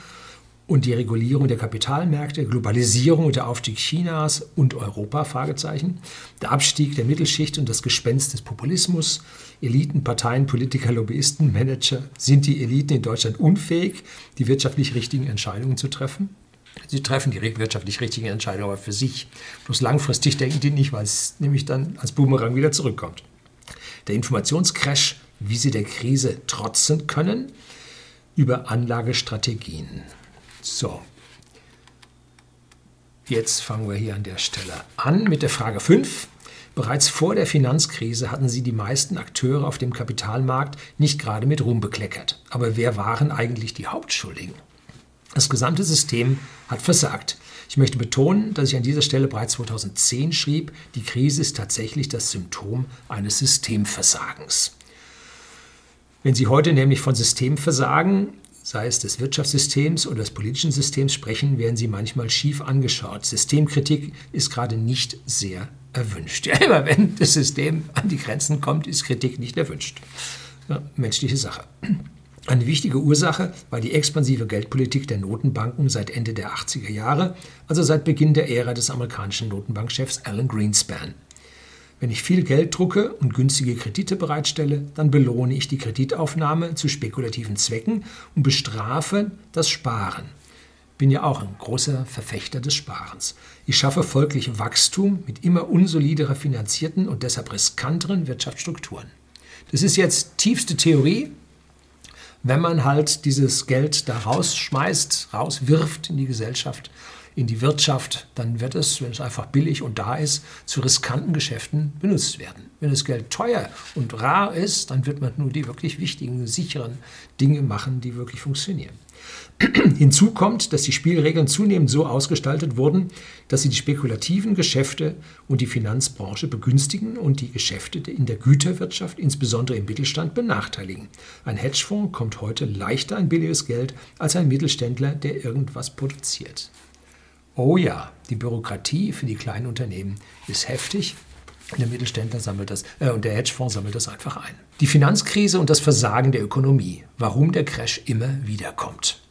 und 0.68 0.86
die 0.86 0.94
Regulierung 0.94 1.48
der 1.48 1.58
Kapitalmärkte, 1.58 2.46
Globalisierung 2.46 3.26
und 3.26 3.36
der 3.36 3.48
Aufstieg 3.48 3.78
Chinas 3.78 4.48
und 4.56 4.74
Europa, 4.74 5.24
Fragezeichen, 5.24 6.00
der 6.42 6.52
Abstieg 6.52 6.96
der 6.96 7.06
Mittelschicht 7.06 7.58
und 7.58 7.70
das 7.70 7.84
Gespenst 7.84 8.34
des 8.34 8.42
Populismus, 8.42 9.22
Eliten, 9.62 10.04
Parteien, 10.04 10.46
Politiker, 10.46 10.92
Lobbyisten, 10.92 11.52
Manager, 11.52 12.04
sind 12.18 12.46
die 12.46 12.64
Eliten 12.64 12.94
in 12.94 13.02
Deutschland 13.02 13.40
unfähig, 13.40 14.04
die 14.38 14.48
wirtschaftlich 14.48 14.96
richtigen 14.96 15.28
Entscheidungen 15.28 15.78
zu 15.78 15.88
treffen? 15.88 16.36
Sie 16.88 17.02
treffen 17.02 17.32
die 17.32 17.42
wirtschaftlich 17.42 18.02
richtigen 18.02 18.28
Entscheidungen 18.28 18.66
aber 18.66 18.78
für 18.78 18.92
sich. 18.92 19.28
Bloß 19.66 19.82
langfristig 19.82 20.38
denken 20.38 20.60
die 20.60 20.72
nicht, 20.72 20.92
weil 20.92 21.04
es 21.04 21.36
nämlich 21.40 21.66
dann 21.66 21.98
als 22.02 22.12
Boomerang 22.12 22.56
wieder 22.56 22.72
zurückkommt. 22.72 23.24
Der 24.08 24.16
Informationscrash, 24.16 25.18
wie 25.40 25.58
sie 25.58 25.72
der 25.72 25.84
Krise 25.84 26.46
trotzen 26.48 27.08
können, 27.08 27.52
über 28.36 28.70
Anlagestrategien. 28.70 30.04
So, 30.62 31.02
jetzt 33.28 33.62
fangen 33.62 33.90
wir 33.90 33.96
hier 33.96 34.16
an 34.16 34.24
der 34.24 34.38
Stelle 34.38 34.74
an 34.98 35.24
mit 35.24 35.42
der 35.42 35.50
Frage 35.50 35.80
5. 35.80 36.28
Bereits 36.76 37.08
vor 37.08 37.36
der 37.36 37.48
Finanzkrise 37.48 38.32
hatten 38.32 38.50
sie 38.50 38.62
die 38.62 38.74
meisten 38.74 39.18
Akteure 39.18 39.66
auf 39.66 39.78
dem 39.78 39.94
Kapitalmarkt 39.94 40.78
nicht 40.98 41.20
gerade 41.20 41.48
mit 41.48 41.64
Ruhm 41.64 41.80
bekleckert. 41.80 42.42
Aber 42.50 42.76
wer 42.76 42.98
waren 42.98 43.32
eigentlich 43.32 43.74
die 43.74 43.88
Hauptschuldigen? 43.88 44.54
Das 45.34 45.50
gesamte 45.50 45.86
System 45.86 46.38
hat 46.68 46.82
versagt. 46.82 47.38
Ich 47.70 47.78
möchte 47.78 47.98
betonen, 47.98 48.54
dass 48.54 48.70
ich 48.70 48.76
an 48.76 48.84
dieser 48.84 49.02
Stelle 49.02 49.30
bereits 49.30 49.54
2010 49.54 50.34
schrieb, 50.34 50.74
die 50.96 51.04
Krise 51.04 51.42
ist 51.42 51.56
tatsächlich 51.56 52.10
das 52.10 52.32
Symptom 52.32 52.86
eines 53.08 53.40
Systemversagens. 53.40 54.76
Wenn 56.24 56.36
Sie 56.36 56.48
heute 56.48 56.74
nämlich 56.74 57.00
von 57.00 57.16
Systemversagen, 57.16 58.34
sei 58.66 58.88
es 58.88 58.98
des 58.98 59.20
Wirtschaftssystems 59.20 60.08
oder 60.08 60.18
des 60.18 60.32
politischen 60.32 60.72
Systems 60.72 61.14
sprechen, 61.14 61.60
werden 61.60 61.78
Sie 61.78 61.88
manchmal 61.88 62.32
schief 62.32 62.62
angeschaut. 62.62 63.24
Systemkritik 63.24 64.12
ist 64.32 64.50
gerade 64.50 64.76
nicht 64.76 65.18
sehr 65.28 65.70
erwünscht. 65.94 66.48
Ja, 66.48 66.56
immer 66.66 66.84
wenn 66.84 67.16
das 67.16 67.34
System 67.34 67.84
an 67.94 68.10
die 68.10 68.18
Grenzen 68.18 68.62
kommt, 68.62 68.88
ist 68.88 69.04
Kritik 69.04 69.38
nicht 69.38 69.56
erwünscht. 69.56 70.02
Ja, 70.68 70.82
menschliche 70.96 71.38
Sache. 71.38 71.66
Eine 72.48 72.66
wichtige 72.66 72.98
Ursache 72.98 73.54
war 73.70 73.82
die 73.82 73.94
expansive 73.94 74.48
Geldpolitik 74.48 75.08
der 75.08 75.20
Notenbanken 75.20 75.88
seit 75.88 76.10
Ende 76.10 76.34
der 76.34 76.50
80er 76.50 76.90
Jahre, 76.90 77.36
also 77.68 77.84
seit 77.84 78.04
Beginn 78.04 78.34
der 78.34 78.50
Ära 78.50 78.74
des 78.74 78.90
amerikanischen 78.90 79.48
Notenbankchefs 79.50 80.24
Alan 80.26 80.48
Greenspan. 80.48 81.14
Wenn 82.06 82.12
ich 82.12 82.22
viel 82.22 82.44
Geld 82.44 82.78
drucke 82.78 83.14
und 83.14 83.34
günstige 83.34 83.74
Kredite 83.74 84.16
bereitstelle, 84.16 84.86
dann 84.94 85.10
belohne 85.10 85.56
ich 85.56 85.68
die 85.68 85.80
Kreditaufnahme 85.80 86.76
zu 86.76 86.88
spekulativen 86.88 87.56
Zwecken 87.56 88.04
und 88.36 88.44
bestrafe 88.44 89.32
das 89.54 89.70
Sparen. 89.70 90.26
Bin 91.00 91.10
ja 91.10 91.24
auch 91.24 91.42
ein 91.42 91.56
großer 91.58 92.06
Verfechter 92.06 92.60
des 92.60 92.76
Sparens. 92.76 93.34
Ich 93.66 93.76
schaffe 93.78 94.04
folglich 94.04 94.60
Wachstum 94.60 95.24
mit 95.26 95.44
immer 95.44 95.68
unsoliderer 95.68 96.36
finanzierten 96.36 97.10
und 97.10 97.24
deshalb 97.24 97.52
riskanteren 97.52 98.28
Wirtschaftsstrukturen. 98.28 99.08
Das 99.72 99.82
ist 99.82 99.96
jetzt 99.96 100.38
tiefste 100.38 100.78
Theorie, 100.78 101.32
wenn 102.44 102.60
man 102.60 102.84
halt 102.84 103.26
dieses 103.26 103.66
Geld 103.66 104.08
da 104.10 104.20
rausschmeißt, 104.20 105.30
rauswirft 105.34 106.12
in 106.12 106.18
die 106.18 106.28
Gesellschaft, 106.28 106.92
in 107.36 107.48
die 107.48 107.62
Wirtschaft, 107.62 108.28
dann 108.36 108.62
wird 108.62 108.76
es, 108.76 109.02
wenn 109.02 109.12
es 109.12 109.20
einfach 109.20 109.48
billig 109.48 109.82
und 109.82 110.00
da 110.00 110.16
ist, 110.16 110.44
zu 110.66 110.82
riskanten 110.82 111.34
Geschäften 111.34 111.94
benutzt 112.00 112.40
werden. 112.40 112.70
Wenn 112.80 112.92
das 112.92 113.04
Geld 113.04 113.30
teuer 113.30 113.70
und 113.96 114.22
rar 114.22 114.54
ist, 114.54 114.92
dann 114.92 115.06
wird 115.06 115.22
man 115.22 115.34
nur 115.38 115.50
die 115.50 115.68
wirklich 115.68 116.00
wichtigen, 116.00 116.48
sicheren 116.48 116.98
Dinge 117.42 117.62
machen, 117.62 118.00
die 118.00 118.16
wirklich 118.16 118.42
funktionieren. 118.42 118.94
Hinzu 119.98 120.32
kommt, 120.32 120.74
dass 120.74 120.84
die 120.84 120.92
Spielregeln 120.92 121.48
zunehmend 121.48 121.90
so 121.90 122.06
ausgestaltet 122.06 122.78
wurden, 122.78 123.08
dass 123.48 123.62
sie 123.62 123.70
die 123.70 123.76
spekulativen 123.76 124.56
Geschäfte 124.56 125.16
und 125.48 125.62
die 125.62 125.66
Finanzbranche 125.66 126.48
begünstigen 126.48 127.18
und 127.18 127.42
die 127.42 127.52
Geschäfte 127.52 128.00
in 128.12 128.26
der 128.26 128.36
Güterwirtschaft, 128.36 129.18
insbesondere 129.20 129.78
im 129.78 129.86
Mittelstand, 129.86 130.34
benachteiligen. 130.34 131.08
Ein 131.44 131.58
Hedgefonds 131.58 132.12
kommt 132.14 132.42
heute 132.42 132.66
leichter 132.66 133.18
an 133.18 133.30
billiges 133.30 133.66
Geld 133.66 133.94
als 134.20 134.36
ein 134.36 134.48
Mittelständler, 134.48 135.12
der 135.12 135.44
irgendwas 135.44 135.96
produziert. 135.96 136.70
Oh 137.56 137.78
ja, 137.78 138.12
die 138.30 138.36
Bürokratie 138.36 139.12
für 139.12 139.26
die 139.26 139.36
kleinen 139.36 139.66
Unternehmen 139.66 140.16
ist 140.48 140.68
heftig 140.68 141.16
der 141.78 141.88
Mittelständler 141.88 142.40
sammelt 142.40 142.70
das 142.70 142.84
äh, 143.00 143.10
und 143.10 143.26
der 143.26 143.34
Hedgefonds 143.34 143.74
sammelt 143.74 143.96
das 143.96 144.08
einfach 144.08 144.38
ein. 144.38 144.54
Die 144.80 144.88
Finanzkrise 144.88 145.60
und 145.60 145.70
das 145.70 145.80
Versagen 145.80 146.32
der 146.32 146.44
Ökonomie. 146.44 147.04
Warum 147.18 147.52
der 147.52 147.66
Crash 147.66 148.02
immer 148.06 148.30
wieder 148.46 148.72
kommt. 148.72 149.22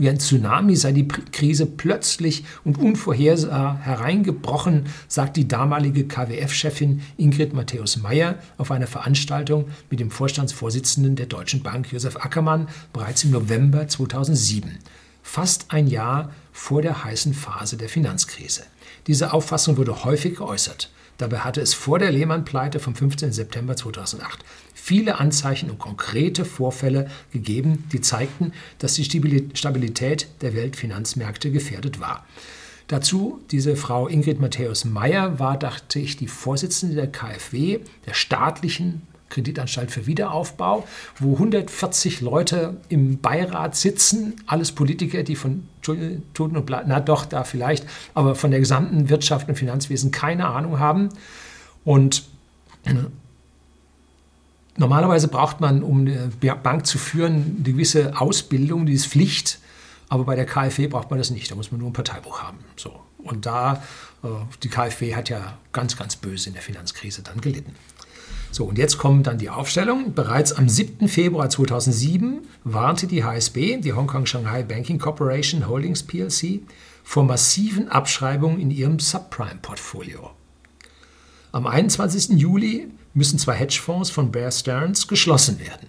Wie 0.00 0.08
ein 0.08 0.20
Tsunami 0.20 0.76
sei 0.76 0.92
die 0.92 1.08
Krise 1.08 1.66
plötzlich 1.66 2.44
und 2.62 2.78
unvorhersehbar 2.78 3.78
hereingebrochen, 3.78 4.86
sagt 5.08 5.36
die 5.36 5.48
damalige 5.48 6.06
KWF-Chefin 6.06 7.02
Ingrid 7.16 7.52
Matthäus-Meyer 7.52 8.36
auf 8.58 8.70
einer 8.70 8.86
Veranstaltung 8.86 9.66
mit 9.90 9.98
dem 9.98 10.12
Vorstandsvorsitzenden 10.12 11.16
der 11.16 11.26
Deutschen 11.26 11.64
Bank 11.64 11.92
Josef 11.92 12.16
Ackermann 12.16 12.68
bereits 12.92 13.24
im 13.24 13.32
November 13.32 13.88
2007, 13.88 14.78
fast 15.28 15.66
ein 15.68 15.86
Jahr 15.86 16.32
vor 16.52 16.80
der 16.80 17.04
heißen 17.04 17.34
Phase 17.34 17.76
der 17.76 17.90
Finanzkrise. 17.90 18.62
Diese 19.06 19.34
Auffassung 19.34 19.76
wurde 19.76 20.04
häufig 20.04 20.36
geäußert. 20.36 20.90
Dabei 21.18 21.40
hatte 21.40 21.60
es 21.60 21.74
vor 21.74 21.98
der 21.98 22.10
Lehman-Pleite 22.10 22.80
vom 22.80 22.94
15. 22.94 23.32
September 23.32 23.76
2008 23.76 24.44
viele 24.74 25.18
Anzeichen 25.18 25.70
und 25.70 25.78
konkrete 25.78 26.46
Vorfälle 26.46 27.10
gegeben, 27.30 27.84
die 27.92 28.00
zeigten, 28.00 28.52
dass 28.78 28.94
die 28.94 29.04
Stabilität 29.04 30.28
der 30.40 30.54
Weltfinanzmärkte 30.54 31.50
gefährdet 31.50 32.00
war. 32.00 32.24
Dazu 32.86 33.40
diese 33.50 33.76
Frau 33.76 34.08
Ingrid 34.08 34.40
Matthäus 34.40 34.86
Meyer 34.86 35.38
war, 35.38 35.58
dachte 35.58 35.98
ich, 35.98 36.16
die 36.16 36.28
Vorsitzende 36.28 36.94
der 36.94 37.12
KfW, 37.12 37.80
der 38.06 38.14
staatlichen 38.14 39.02
Kreditanstalt 39.28 39.90
für 39.90 40.06
Wiederaufbau, 40.06 40.86
wo 41.18 41.34
140 41.34 42.20
Leute 42.20 42.76
im 42.88 43.18
Beirat 43.18 43.76
sitzen, 43.76 44.34
alles 44.46 44.72
Politiker, 44.72 45.22
die 45.22 45.36
von 45.36 45.68
Tuten 45.82 46.56
und 46.56 46.66
Bla 46.66 46.84
na 46.86 47.00
doch, 47.00 47.24
da 47.24 47.44
vielleicht, 47.44 47.86
aber 48.14 48.34
von 48.34 48.50
der 48.50 48.60
gesamten 48.60 49.08
Wirtschaft 49.08 49.48
und 49.48 49.56
Finanzwesen 49.56 50.10
keine 50.10 50.46
Ahnung 50.46 50.78
haben. 50.78 51.10
Und 51.84 52.24
äh, 52.84 52.94
normalerweise 54.76 55.28
braucht 55.28 55.60
man, 55.60 55.82
um 55.82 56.00
eine 56.00 56.30
Bank 56.62 56.86
zu 56.86 56.98
führen, 56.98 57.56
eine 57.56 57.62
gewisse 57.62 58.20
Ausbildung, 58.20 58.86
die 58.86 58.94
ist 58.94 59.06
Pflicht. 59.06 59.60
Aber 60.10 60.24
bei 60.24 60.36
der 60.36 60.46
KfW 60.46 60.86
braucht 60.86 61.10
man 61.10 61.18
das 61.18 61.30
nicht, 61.30 61.50
da 61.50 61.54
muss 61.54 61.70
man 61.70 61.80
nur 61.80 61.90
ein 61.90 61.92
Parteibuch 61.92 62.42
haben. 62.42 62.58
So. 62.76 62.98
Und 63.18 63.46
da, 63.46 63.82
äh, 64.22 64.28
die 64.62 64.68
KfW 64.68 65.14
hat 65.14 65.28
ja 65.28 65.58
ganz, 65.72 65.96
ganz 65.96 66.16
böse 66.16 66.48
in 66.48 66.54
der 66.54 66.62
Finanzkrise 66.62 67.22
dann 67.22 67.40
gelitten. 67.40 67.74
So, 68.50 68.64
und 68.64 68.78
jetzt 68.78 68.98
kommt 68.98 69.26
dann 69.26 69.38
die 69.38 69.50
Aufstellung. 69.50 70.14
Bereits 70.14 70.52
am 70.52 70.68
7. 70.68 71.08
Februar 71.08 71.50
2007 71.50 72.40
warnte 72.64 73.06
die 73.06 73.24
HSB, 73.24 73.78
die 73.78 73.92
Hong 73.92 74.06
Kong 74.06 74.26
Shanghai 74.26 74.62
Banking 74.62 74.98
Corporation 74.98 75.68
Holdings 75.68 76.02
plc, 76.02 76.60
vor 77.04 77.24
massiven 77.24 77.88
Abschreibungen 77.88 78.60
in 78.60 78.70
ihrem 78.70 78.98
Subprime-Portfolio. 78.98 80.30
Am 81.52 81.66
21. 81.66 82.38
Juli 82.38 82.88
müssen 83.14 83.38
zwei 83.38 83.54
Hedgefonds 83.54 84.10
von 84.10 84.30
Bear 84.30 84.50
Stearns 84.50 85.08
geschlossen 85.08 85.58
werden. 85.60 85.88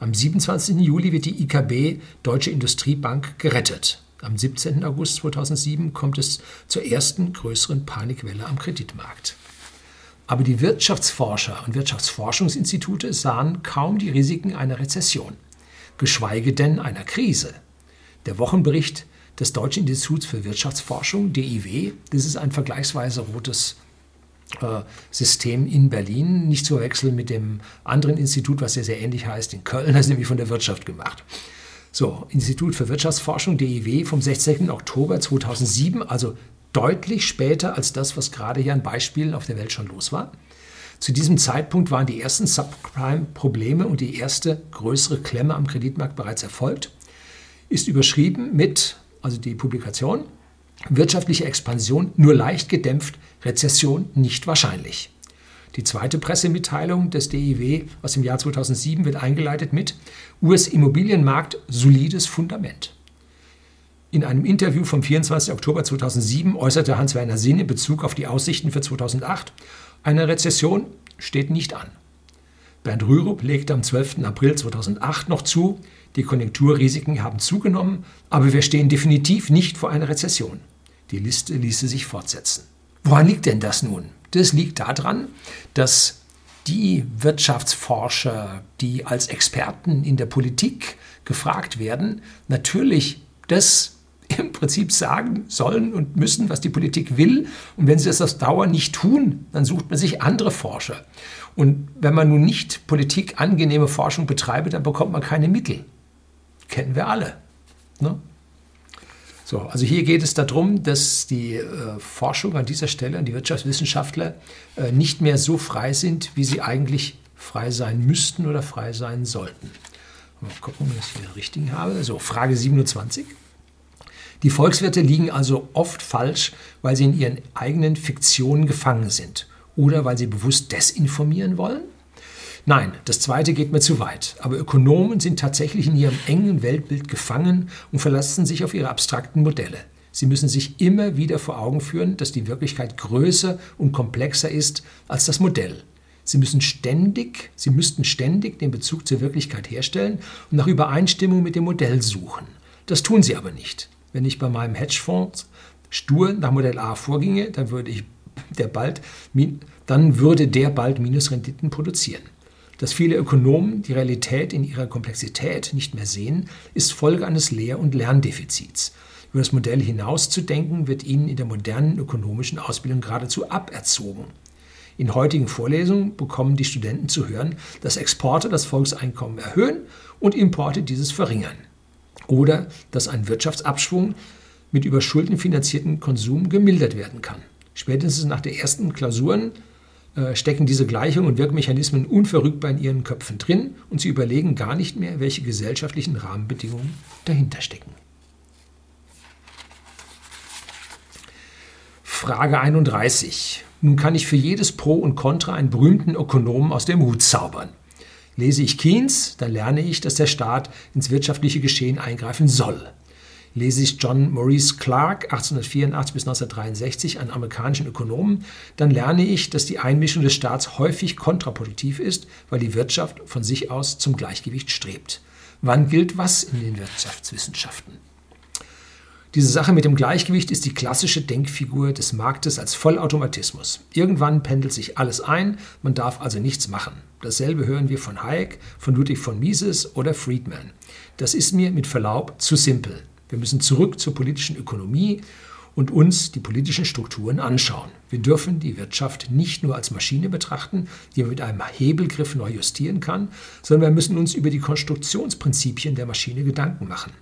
Am 0.00 0.14
27. 0.14 0.78
Juli 0.78 1.12
wird 1.12 1.26
die 1.26 1.42
IKB 1.42 2.00
Deutsche 2.22 2.50
Industriebank 2.50 3.38
gerettet. 3.38 4.02
Am 4.22 4.36
17. 4.36 4.84
August 4.84 5.16
2007 5.16 5.92
kommt 5.92 6.18
es 6.18 6.40
zur 6.68 6.84
ersten 6.84 7.32
größeren 7.32 7.86
Panikwelle 7.86 8.46
am 8.46 8.58
Kreditmarkt. 8.58 9.36
Aber 10.30 10.44
die 10.44 10.60
Wirtschaftsforscher 10.60 11.64
und 11.66 11.74
Wirtschaftsforschungsinstitute 11.74 13.12
sahen 13.12 13.64
kaum 13.64 13.98
die 13.98 14.10
Risiken 14.10 14.54
einer 14.54 14.78
Rezession, 14.78 15.32
geschweige 15.98 16.52
denn 16.52 16.78
einer 16.78 17.02
Krise. 17.02 17.52
Der 18.26 18.38
Wochenbericht 18.38 19.06
des 19.40 19.52
Deutschen 19.52 19.88
Instituts 19.88 20.26
für 20.26 20.44
Wirtschaftsforschung, 20.44 21.32
DIW, 21.32 21.94
das 22.12 22.26
ist 22.26 22.36
ein 22.36 22.52
vergleichsweise 22.52 23.22
rotes 23.22 23.74
äh, 24.60 24.82
System 25.10 25.66
in 25.66 25.90
Berlin, 25.90 26.46
nicht 26.46 26.64
zu 26.64 26.74
verwechseln 26.74 27.16
mit 27.16 27.28
dem 27.28 27.60
anderen 27.82 28.16
Institut, 28.16 28.60
was 28.60 28.74
sehr, 28.74 28.84
sehr 28.84 29.00
ähnlich 29.00 29.26
heißt, 29.26 29.52
in 29.52 29.64
Köln, 29.64 29.86
das 29.94 30.02
ist 30.02 30.10
nämlich 30.10 30.28
von 30.28 30.36
der 30.36 30.48
Wirtschaft 30.48 30.86
gemacht. 30.86 31.24
So, 31.90 32.28
Institut 32.28 32.76
für 32.76 32.88
Wirtschaftsforschung, 32.88 33.58
DIW, 33.58 34.04
vom 34.04 34.22
16. 34.22 34.70
Oktober 34.70 35.18
2007, 35.18 36.04
also 36.04 36.36
deutlich 36.72 37.26
später 37.26 37.76
als 37.76 37.92
das, 37.92 38.16
was 38.16 38.30
gerade 38.30 38.60
hier 38.60 38.72
an 38.72 38.82
Beispielen 38.82 39.34
auf 39.34 39.46
der 39.46 39.56
Welt 39.56 39.72
schon 39.72 39.86
los 39.86 40.12
war. 40.12 40.32
Zu 40.98 41.12
diesem 41.12 41.38
Zeitpunkt 41.38 41.90
waren 41.90 42.06
die 42.06 42.20
ersten 42.20 42.46
Subprime-Probleme 42.46 43.86
und 43.86 44.00
die 44.00 44.16
erste 44.16 44.60
größere 44.70 45.18
Klemme 45.20 45.54
am 45.54 45.66
Kreditmarkt 45.66 46.14
bereits 46.14 46.42
erfolgt. 46.42 46.90
Ist 47.70 47.88
überschrieben 47.88 48.54
mit, 48.54 48.96
also 49.22 49.38
die 49.38 49.54
Publikation, 49.54 50.24
wirtschaftliche 50.88 51.44
Expansion 51.44 52.12
nur 52.16 52.34
leicht 52.34 52.68
gedämpft, 52.68 53.18
Rezession 53.42 54.10
nicht 54.14 54.46
wahrscheinlich. 54.46 55.10
Die 55.76 55.84
zweite 55.84 56.18
Pressemitteilung 56.18 57.10
des 57.10 57.28
DIW 57.28 57.84
aus 58.02 58.12
dem 58.12 58.24
Jahr 58.24 58.38
2007 58.38 59.04
wird 59.04 59.16
eingeleitet 59.16 59.72
mit 59.72 59.96
US-Immobilienmarkt 60.42 61.58
solides 61.68 62.26
Fundament. 62.26 62.94
In 64.12 64.24
einem 64.24 64.44
Interview 64.44 64.84
vom 64.84 65.04
24. 65.04 65.52
Oktober 65.52 65.84
2007 65.84 66.56
äußerte 66.56 66.98
Hans-Werner 66.98 67.38
Sinn 67.38 67.60
in 67.60 67.66
Bezug 67.68 68.02
auf 68.02 68.16
die 68.16 68.26
Aussichten 68.26 68.72
für 68.72 68.80
2008, 68.80 69.52
eine 70.02 70.26
Rezession 70.26 70.86
steht 71.18 71.50
nicht 71.50 71.74
an. 71.74 71.88
Bernd 72.82 73.06
Rürup 73.06 73.42
legte 73.42 73.72
am 73.72 73.84
12. 73.84 74.24
April 74.24 74.56
2008 74.56 75.28
noch 75.28 75.42
zu, 75.42 75.78
die 76.16 76.24
Konjunkturrisiken 76.24 77.22
haben 77.22 77.38
zugenommen, 77.38 78.04
aber 78.30 78.52
wir 78.52 78.62
stehen 78.62 78.88
definitiv 78.88 79.48
nicht 79.48 79.78
vor 79.78 79.90
einer 79.90 80.08
Rezession. 80.08 80.58
Die 81.12 81.18
Liste 81.18 81.54
ließe 81.54 81.86
sich 81.86 82.06
fortsetzen. 82.06 82.64
Woran 83.04 83.28
liegt 83.28 83.46
denn 83.46 83.60
das 83.60 83.84
nun? 83.84 84.06
Das 84.32 84.52
liegt 84.52 84.80
daran, 84.80 85.28
dass 85.74 86.22
die 86.66 87.04
Wirtschaftsforscher, 87.16 88.62
die 88.80 89.06
als 89.06 89.28
Experten 89.28 90.02
in 90.02 90.16
der 90.16 90.26
Politik 90.26 90.96
gefragt 91.24 91.78
werden, 91.78 92.22
natürlich 92.48 93.20
das 93.46 93.96
im 94.38 94.52
Prinzip 94.52 94.92
sagen 94.92 95.44
sollen 95.48 95.94
und 95.94 96.16
müssen, 96.16 96.48
was 96.48 96.60
die 96.60 96.68
Politik 96.68 97.16
will. 97.16 97.46
Und 97.76 97.86
wenn 97.86 97.98
sie 97.98 98.06
das 98.06 98.20
auf 98.20 98.38
Dauer 98.38 98.66
nicht 98.66 98.94
tun, 98.94 99.46
dann 99.52 99.64
sucht 99.64 99.90
man 99.90 99.98
sich 99.98 100.22
andere 100.22 100.50
Forscher. 100.50 101.04
Und 101.56 101.88
wenn 101.94 102.14
man 102.14 102.28
nun 102.28 102.42
nicht 102.42 102.86
politikangenehme 102.86 103.88
Forschung 103.88 104.26
betreibt, 104.26 104.72
dann 104.72 104.82
bekommt 104.82 105.12
man 105.12 105.20
keine 105.20 105.48
Mittel. 105.48 105.84
Kennen 106.68 106.94
wir 106.94 107.08
alle. 107.08 107.36
Ne? 108.00 108.18
So, 109.44 109.62
also 109.62 109.84
hier 109.84 110.04
geht 110.04 110.22
es 110.22 110.34
darum, 110.34 110.84
dass 110.84 111.26
die 111.26 111.56
äh, 111.56 111.64
Forschung 111.98 112.54
an 112.56 112.66
dieser 112.66 112.86
Stelle, 112.86 113.18
an 113.18 113.24
die 113.24 113.34
Wirtschaftswissenschaftler, 113.34 114.34
äh, 114.76 114.92
nicht 114.92 115.20
mehr 115.20 115.38
so 115.38 115.58
frei 115.58 115.92
sind, 115.92 116.30
wie 116.36 116.44
sie 116.44 116.60
eigentlich 116.60 117.18
frei 117.34 117.72
sein 117.72 118.06
müssten 118.06 118.46
oder 118.46 118.62
frei 118.62 118.92
sein 118.92 119.24
sollten. 119.24 119.70
Mal 120.40 120.52
gucken, 120.60 120.86
ob 120.86 120.92
ich 120.92 120.96
das 120.98 121.20
hier 121.20 121.36
richtig 121.36 121.72
habe. 121.72 122.04
So, 122.04 122.18
Frage 122.20 122.56
27. 122.56 123.26
Die 124.42 124.50
Volkswirte 124.50 125.02
liegen 125.02 125.30
also 125.30 125.68
oft 125.74 126.02
falsch, 126.02 126.52
weil 126.82 126.96
sie 126.96 127.04
in 127.04 127.18
ihren 127.18 127.38
eigenen 127.54 127.96
Fiktionen 127.96 128.66
gefangen 128.66 129.10
sind 129.10 129.46
oder 129.76 130.04
weil 130.04 130.16
sie 130.16 130.26
bewusst 130.26 130.72
desinformieren 130.72 131.58
wollen? 131.58 131.82
Nein, 132.66 132.92
das 133.04 133.20
zweite 133.20 133.52
geht 133.52 133.72
mir 133.72 133.80
zu 133.80 133.98
weit. 133.98 134.36
Aber 134.40 134.58
Ökonomen 134.58 135.20
sind 135.20 135.38
tatsächlich 135.38 135.86
in 135.86 135.96
ihrem 135.96 136.18
engen 136.26 136.62
Weltbild 136.62 137.08
gefangen 137.08 137.70
und 137.90 137.98
verlassen 137.98 138.46
sich 138.46 138.64
auf 138.64 138.74
ihre 138.74 138.88
abstrakten 138.88 139.42
Modelle. 139.42 139.78
Sie 140.12 140.26
müssen 140.26 140.48
sich 140.48 140.80
immer 140.80 141.16
wieder 141.16 141.38
vor 141.38 141.58
Augen 141.58 141.80
führen, 141.80 142.16
dass 142.16 142.32
die 142.32 142.46
Wirklichkeit 142.46 142.96
größer 142.96 143.58
und 143.78 143.92
komplexer 143.92 144.50
ist 144.50 144.82
als 145.08 145.26
das 145.26 145.40
Modell. 145.40 145.84
Sie 146.24 146.38
müssen 146.38 146.60
ständig, 146.60 147.50
sie 147.56 147.70
müssten 147.70 148.04
ständig 148.04 148.58
den 148.58 148.70
Bezug 148.70 149.06
zur 149.06 149.20
Wirklichkeit 149.20 149.70
herstellen 149.70 150.18
und 150.50 150.58
nach 150.58 150.66
Übereinstimmung 150.66 151.42
mit 151.42 151.56
dem 151.56 151.64
Modell 151.64 152.02
suchen. 152.02 152.46
Das 152.86 153.02
tun 153.02 153.22
sie 153.22 153.36
aber 153.36 153.52
nicht. 153.52 153.88
Wenn 154.12 154.24
ich 154.24 154.38
bei 154.38 154.48
meinem 154.48 154.74
Hedgefonds 154.74 155.48
stur 155.88 156.32
nach 156.32 156.50
Modell 156.50 156.78
A 156.78 156.94
vorginge, 156.94 157.50
dann 157.50 157.70
würde, 157.70 157.90
ich 157.90 158.04
der 158.58 158.68
bald, 158.68 159.00
dann 159.86 160.18
würde 160.18 160.48
der 160.48 160.70
bald 160.70 160.98
Minusrenditen 160.98 161.70
produzieren. 161.70 162.22
Dass 162.78 162.92
viele 162.92 163.16
Ökonomen 163.16 163.82
die 163.82 163.92
Realität 163.92 164.52
in 164.52 164.64
ihrer 164.64 164.86
Komplexität 164.86 165.72
nicht 165.74 165.94
mehr 165.94 166.06
sehen, 166.06 166.48
ist 166.72 166.92
Folge 166.92 167.26
eines 167.26 167.50
Lehr- 167.50 167.78
und 167.78 167.94
Lerndefizits. 167.94 168.94
Über 169.32 169.40
das 169.40 169.52
Modell 169.52 169.80
hinauszudenken, 169.80 170.88
wird 170.88 171.04
ihnen 171.04 171.28
in 171.28 171.36
der 171.36 171.46
modernen 171.46 171.98
ökonomischen 171.98 172.58
Ausbildung 172.58 173.00
geradezu 173.00 173.50
aberzogen. 173.50 174.24
In 174.96 175.14
heutigen 175.14 175.46
Vorlesungen 175.46 176.16
bekommen 176.16 176.56
die 176.56 176.64
Studenten 176.64 177.08
zu 177.08 177.28
hören, 177.28 177.54
dass 177.80 177.96
Exporte 177.96 178.48
das 178.48 178.64
Volkseinkommen 178.64 179.38
erhöhen 179.38 179.82
und 180.18 180.34
Importe 180.34 180.82
dieses 180.82 181.12
verringern 181.12 181.56
oder 182.30 182.68
dass 182.90 183.08
ein 183.08 183.28
Wirtschaftsabschwung 183.28 184.14
mit 184.72 184.84
über 184.84 185.00
Schulden 185.00 185.36
finanzierten 185.36 186.00
Konsum 186.00 186.48
gemildert 186.48 186.96
werden 186.96 187.22
kann. 187.22 187.42
Spätestens 187.74 188.24
nach 188.26 188.40
der 188.40 188.58
ersten 188.58 188.92
Klausuren 188.92 189.52
äh, 190.16 190.34
stecken 190.34 190.66
diese 190.66 190.86
Gleichungen 190.86 191.28
und 191.28 191.38
Wirkmechanismen 191.38 192.06
unverrückbar 192.06 192.72
in 192.72 192.78
ihren 192.78 193.04
Köpfen 193.04 193.38
drin 193.38 193.74
und 193.90 194.00
sie 194.00 194.08
überlegen 194.08 194.54
gar 194.54 194.74
nicht 194.74 194.96
mehr, 194.96 195.20
welche 195.20 195.42
gesellschaftlichen 195.42 196.16
Rahmenbedingungen 196.16 196.94
dahinter 197.24 197.60
stecken. 197.60 197.92
Frage 202.02 202.60
31. 202.60 203.64
Nun 203.80 203.96
kann 203.96 204.14
ich 204.14 204.26
für 204.26 204.36
jedes 204.36 204.72
Pro 204.72 204.94
und 204.94 205.14
Contra 205.14 205.54
einen 205.54 205.70
berühmten 205.70 206.14
Ökonomen 206.14 206.70
aus 206.70 206.84
dem 206.84 207.00
Hut 207.00 207.22
zaubern. 207.22 207.70
Lese 208.40 208.62
ich 208.62 208.78
Keynes, 208.78 209.36
dann 209.36 209.52
lerne 209.52 209.82
ich, 209.82 210.00
dass 210.00 210.14
der 210.14 210.26
Staat 210.26 210.70
ins 210.94 211.10
wirtschaftliche 211.10 211.60
Geschehen 211.60 211.98
eingreifen 211.98 212.48
soll. 212.48 212.90
Lese 213.54 213.82
ich 213.82 213.96
John 214.00 214.30
Maurice 214.30 214.76
Clark 214.76 215.24
1884 215.24 216.14
bis 216.14 216.22
1963, 216.22 217.20
einen 217.20 217.30
amerikanischen 217.30 217.86
Ökonomen, 217.86 218.44
dann 218.76 218.90
lerne 218.90 219.24
ich, 219.24 219.50
dass 219.50 219.66
die 219.66 219.78
Einmischung 219.78 220.22
des 220.22 220.34
Staats 220.34 220.78
häufig 220.78 221.16
kontraproduktiv 221.16 221.98
ist, 221.98 222.28
weil 222.48 222.60
die 222.60 222.74
Wirtschaft 222.74 223.20
von 223.26 223.42
sich 223.42 223.70
aus 223.70 223.98
zum 223.98 224.16
Gleichgewicht 224.16 224.70
strebt. 224.70 225.20
Wann 225.62 225.88
gilt 225.88 226.16
was 226.16 226.42
in 226.44 226.60
den 226.60 226.78
Wirtschaftswissenschaften? 226.78 228.09
Diese 229.36 229.46
Sache 229.46 229.72
mit 229.72 229.84
dem 229.84 229.94
Gleichgewicht 229.94 230.50
ist 230.50 230.64
die 230.64 230.74
klassische 230.74 231.20
Denkfigur 231.20 231.92
des 231.92 232.12
Marktes 232.12 232.58
als 232.58 232.74
Vollautomatismus. 232.74 233.78
Irgendwann 233.94 234.42
pendelt 234.42 234.72
sich 234.72 234.98
alles 234.98 235.20
ein, 235.20 235.58
man 235.84 235.94
darf 235.94 236.20
also 236.20 236.40
nichts 236.40 236.66
machen. 236.66 236.94
Dasselbe 237.22 237.64
hören 237.64 237.88
wir 237.88 237.98
von 237.98 238.24
Hayek, 238.24 238.58
von 238.76 238.96
Ludwig 238.96 239.18
von 239.18 239.38
Mises 239.38 239.94
oder 239.94 240.14
Friedman. 240.14 240.72
Das 241.16 241.34
ist 241.34 241.52
mir 241.52 241.70
mit 241.70 241.86
Verlaub 241.86 242.42
zu 242.42 242.56
simpel. 242.56 243.04
Wir 243.28 243.38
müssen 243.38 243.60
zurück 243.60 244.00
zur 244.00 244.16
politischen 244.16 244.56
Ökonomie 244.56 245.20
und 245.76 245.92
uns 245.92 246.32
die 246.32 246.40
politischen 246.40 246.84
Strukturen 246.84 247.38
anschauen. 247.38 247.90
Wir 248.08 248.18
dürfen 248.18 248.58
die 248.58 248.76
Wirtschaft 248.78 249.30
nicht 249.30 249.62
nur 249.62 249.76
als 249.76 249.92
Maschine 249.92 250.28
betrachten, 250.28 250.88
die 251.14 251.20
man 251.20 251.30
mit 251.30 251.40
einem 251.40 251.62
Hebelgriff 251.64 252.34
neu 252.34 252.50
justieren 252.50 252.98
kann, 252.98 253.28
sondern 253.62 253.90
wir 253.90 253.94
müssen 253.94 254.18
uns 254.18 254.34
über 254.34 254.50
die 254.50 254.58
Konstruktionsprinzipien 254.58 255.94
der 255.94 256.06
Maschine 256.06 256.42
Gedanken 256.42 256.88
machen 256.88 257.12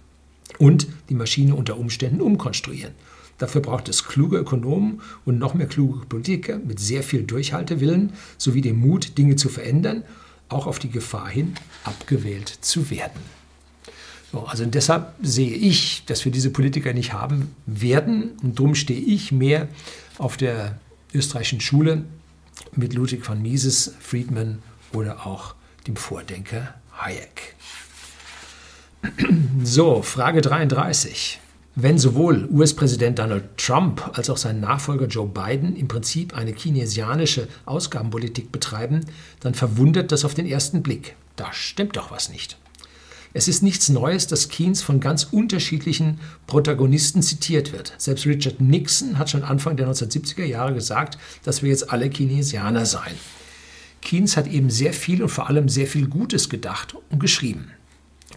und 0.59 0.87
die 1.09 1.15
Maschine 1.15 1.55
unter 1.55 1.79
Umständen 1.79 2.21
umkonstruieren. 2.21 2.93
Dafür 3.39 3.61
braucht 3.61 3.89
es 3.89 4.05
kluge 4.05 4.39
Ökonomen 4.39 5.01
und 5.25 5.39
noch 5.39 5.55
mehr 5.55 5.69
kluge 5.69 6.05
Politiker 6.07 6.59
mit 6.59 6.81
sehr 6.81 7.03
viel 7.03 7.23
Durchhaltewillen 7.23 8.13
sowie 8.37 8.61
dem 8.61 8.81
Mut, 8.81 9.17
Dinge 9.17 9.37
zu 9.37 9.49
verändern, 9.49 10.03
auch 10.49 10.67
auf 10.67 10.79
die 10.79 10.91
Gefahr 10.91 11.29
hin, 11.29 11.55
abgewählt 11.85 12.49
zu 12.49 12.91
werden. 12.91 13.21
So, 14.33 14.41
also 14.41 14.67
deshalb 14.67 15.15
sehe 15.23 15.55
ich, 15.55 16.05
dass 16.07 16.25
wir 16.25 16.33
diese 16.33 16.51
Politiker 16.51 16.93
nicht 16.93 17.13
haben 17.13 17.55
werden 17.67 18.33
und 18.43 18.59
darum 18.59 18.75
stehe 18.75 19.01
ich 19.01 19.33
mehr 19.33 19.69
auf 20.19 20.37
der 20.37 20.79
österreichischen 21.15 21.61
Schule 21.61 22.05
mit 22.75 22.93
Ludwig 22.93 23.25
von 23.25 23.41
Mises, 23.41 23.95
Friedman 24.01 24.59
oder 24.93 25.27
auch 25.27 25.55
dem 25.87 25.97
Vordenker 25.97 26.75
Hayek. 26.93 27.55
So, 29.63 30.03
Frage 30.03 30.41
33. 30.41 31.41
Wenn 31.75 31.99
sowohl 31.99 32.49
US-Präsident 32.51 33.21
Donald 33.21 33.57
Trump 33.57 34.11
als 34.15 34.31
auch 34.31 34.37
sein 34.37 34.59
Nachfolger 34.59 35.07
Joe 35.07 35.29
Biden 35.29 35.77
im 35.77 35.87
Prinzip 35.87 36.35
eine 36.35 36.53
keynesianische 36.53 37.47
Ausgabenpolitik 37.67 38.51
betreiben, 38.51 39.03
dann 39.41 39.55
verwundert 39.55 40.11
das 40.11 40.25
auf 40.25 40.35
den 40.35 40.47
ersten 40.47 40.83
Blick. 40.83 41.15
Da 41.37 41.53
stimmt 41.53 41.97
doch 41.97 42.11
was 42.11 42.31
nicht. 42.31 42.59
Es 43.33 43.47
ist 43.47 43.63
nichts 43.63 43.89
Neues, 43.91 44.27
dass 44.27 44.49
Keynes 44.49 44.83
von 44.83 44.99
ganz 44.99 45.29
unterschiedlichen 45.31 46.19
Protagonisten 46.49 47.23
zitiert 47.23 47.73
wird. 47.73 47.93
Selbst 47.99 48.27
Richard 48.27 48.61
Nixon 48.61 49.19
hat 49.19 49.31
schon 49.31 49.45
Anfang 49.45 49.77
der 49.77 49.87
1970er 49.87 50.45
Jahre 50.45 50.75
gesagt, 50.75 51.19
dass 51.45 51.63
wir 51.63 51.71
jetzt 51.71 51.93
alle 51.93 52.11
Keynesianer 52.11 52.87
seien. 52.87 53.15
Keynes 54.01 54.37
hat 54.37 54.49
eben 54.49 54.71
sehr 54.71 54.93
viel 54.93 55.23
und 55.23 55.29
vor 55.29 55.49
allem 55.49 55.69
sehr 55.69 55.87
viel 55.87 56.09
Gutes 56.09 56.49
gedacht 56.49 56.97
und 57.11 57.21
geschrieben. 57.21 57.71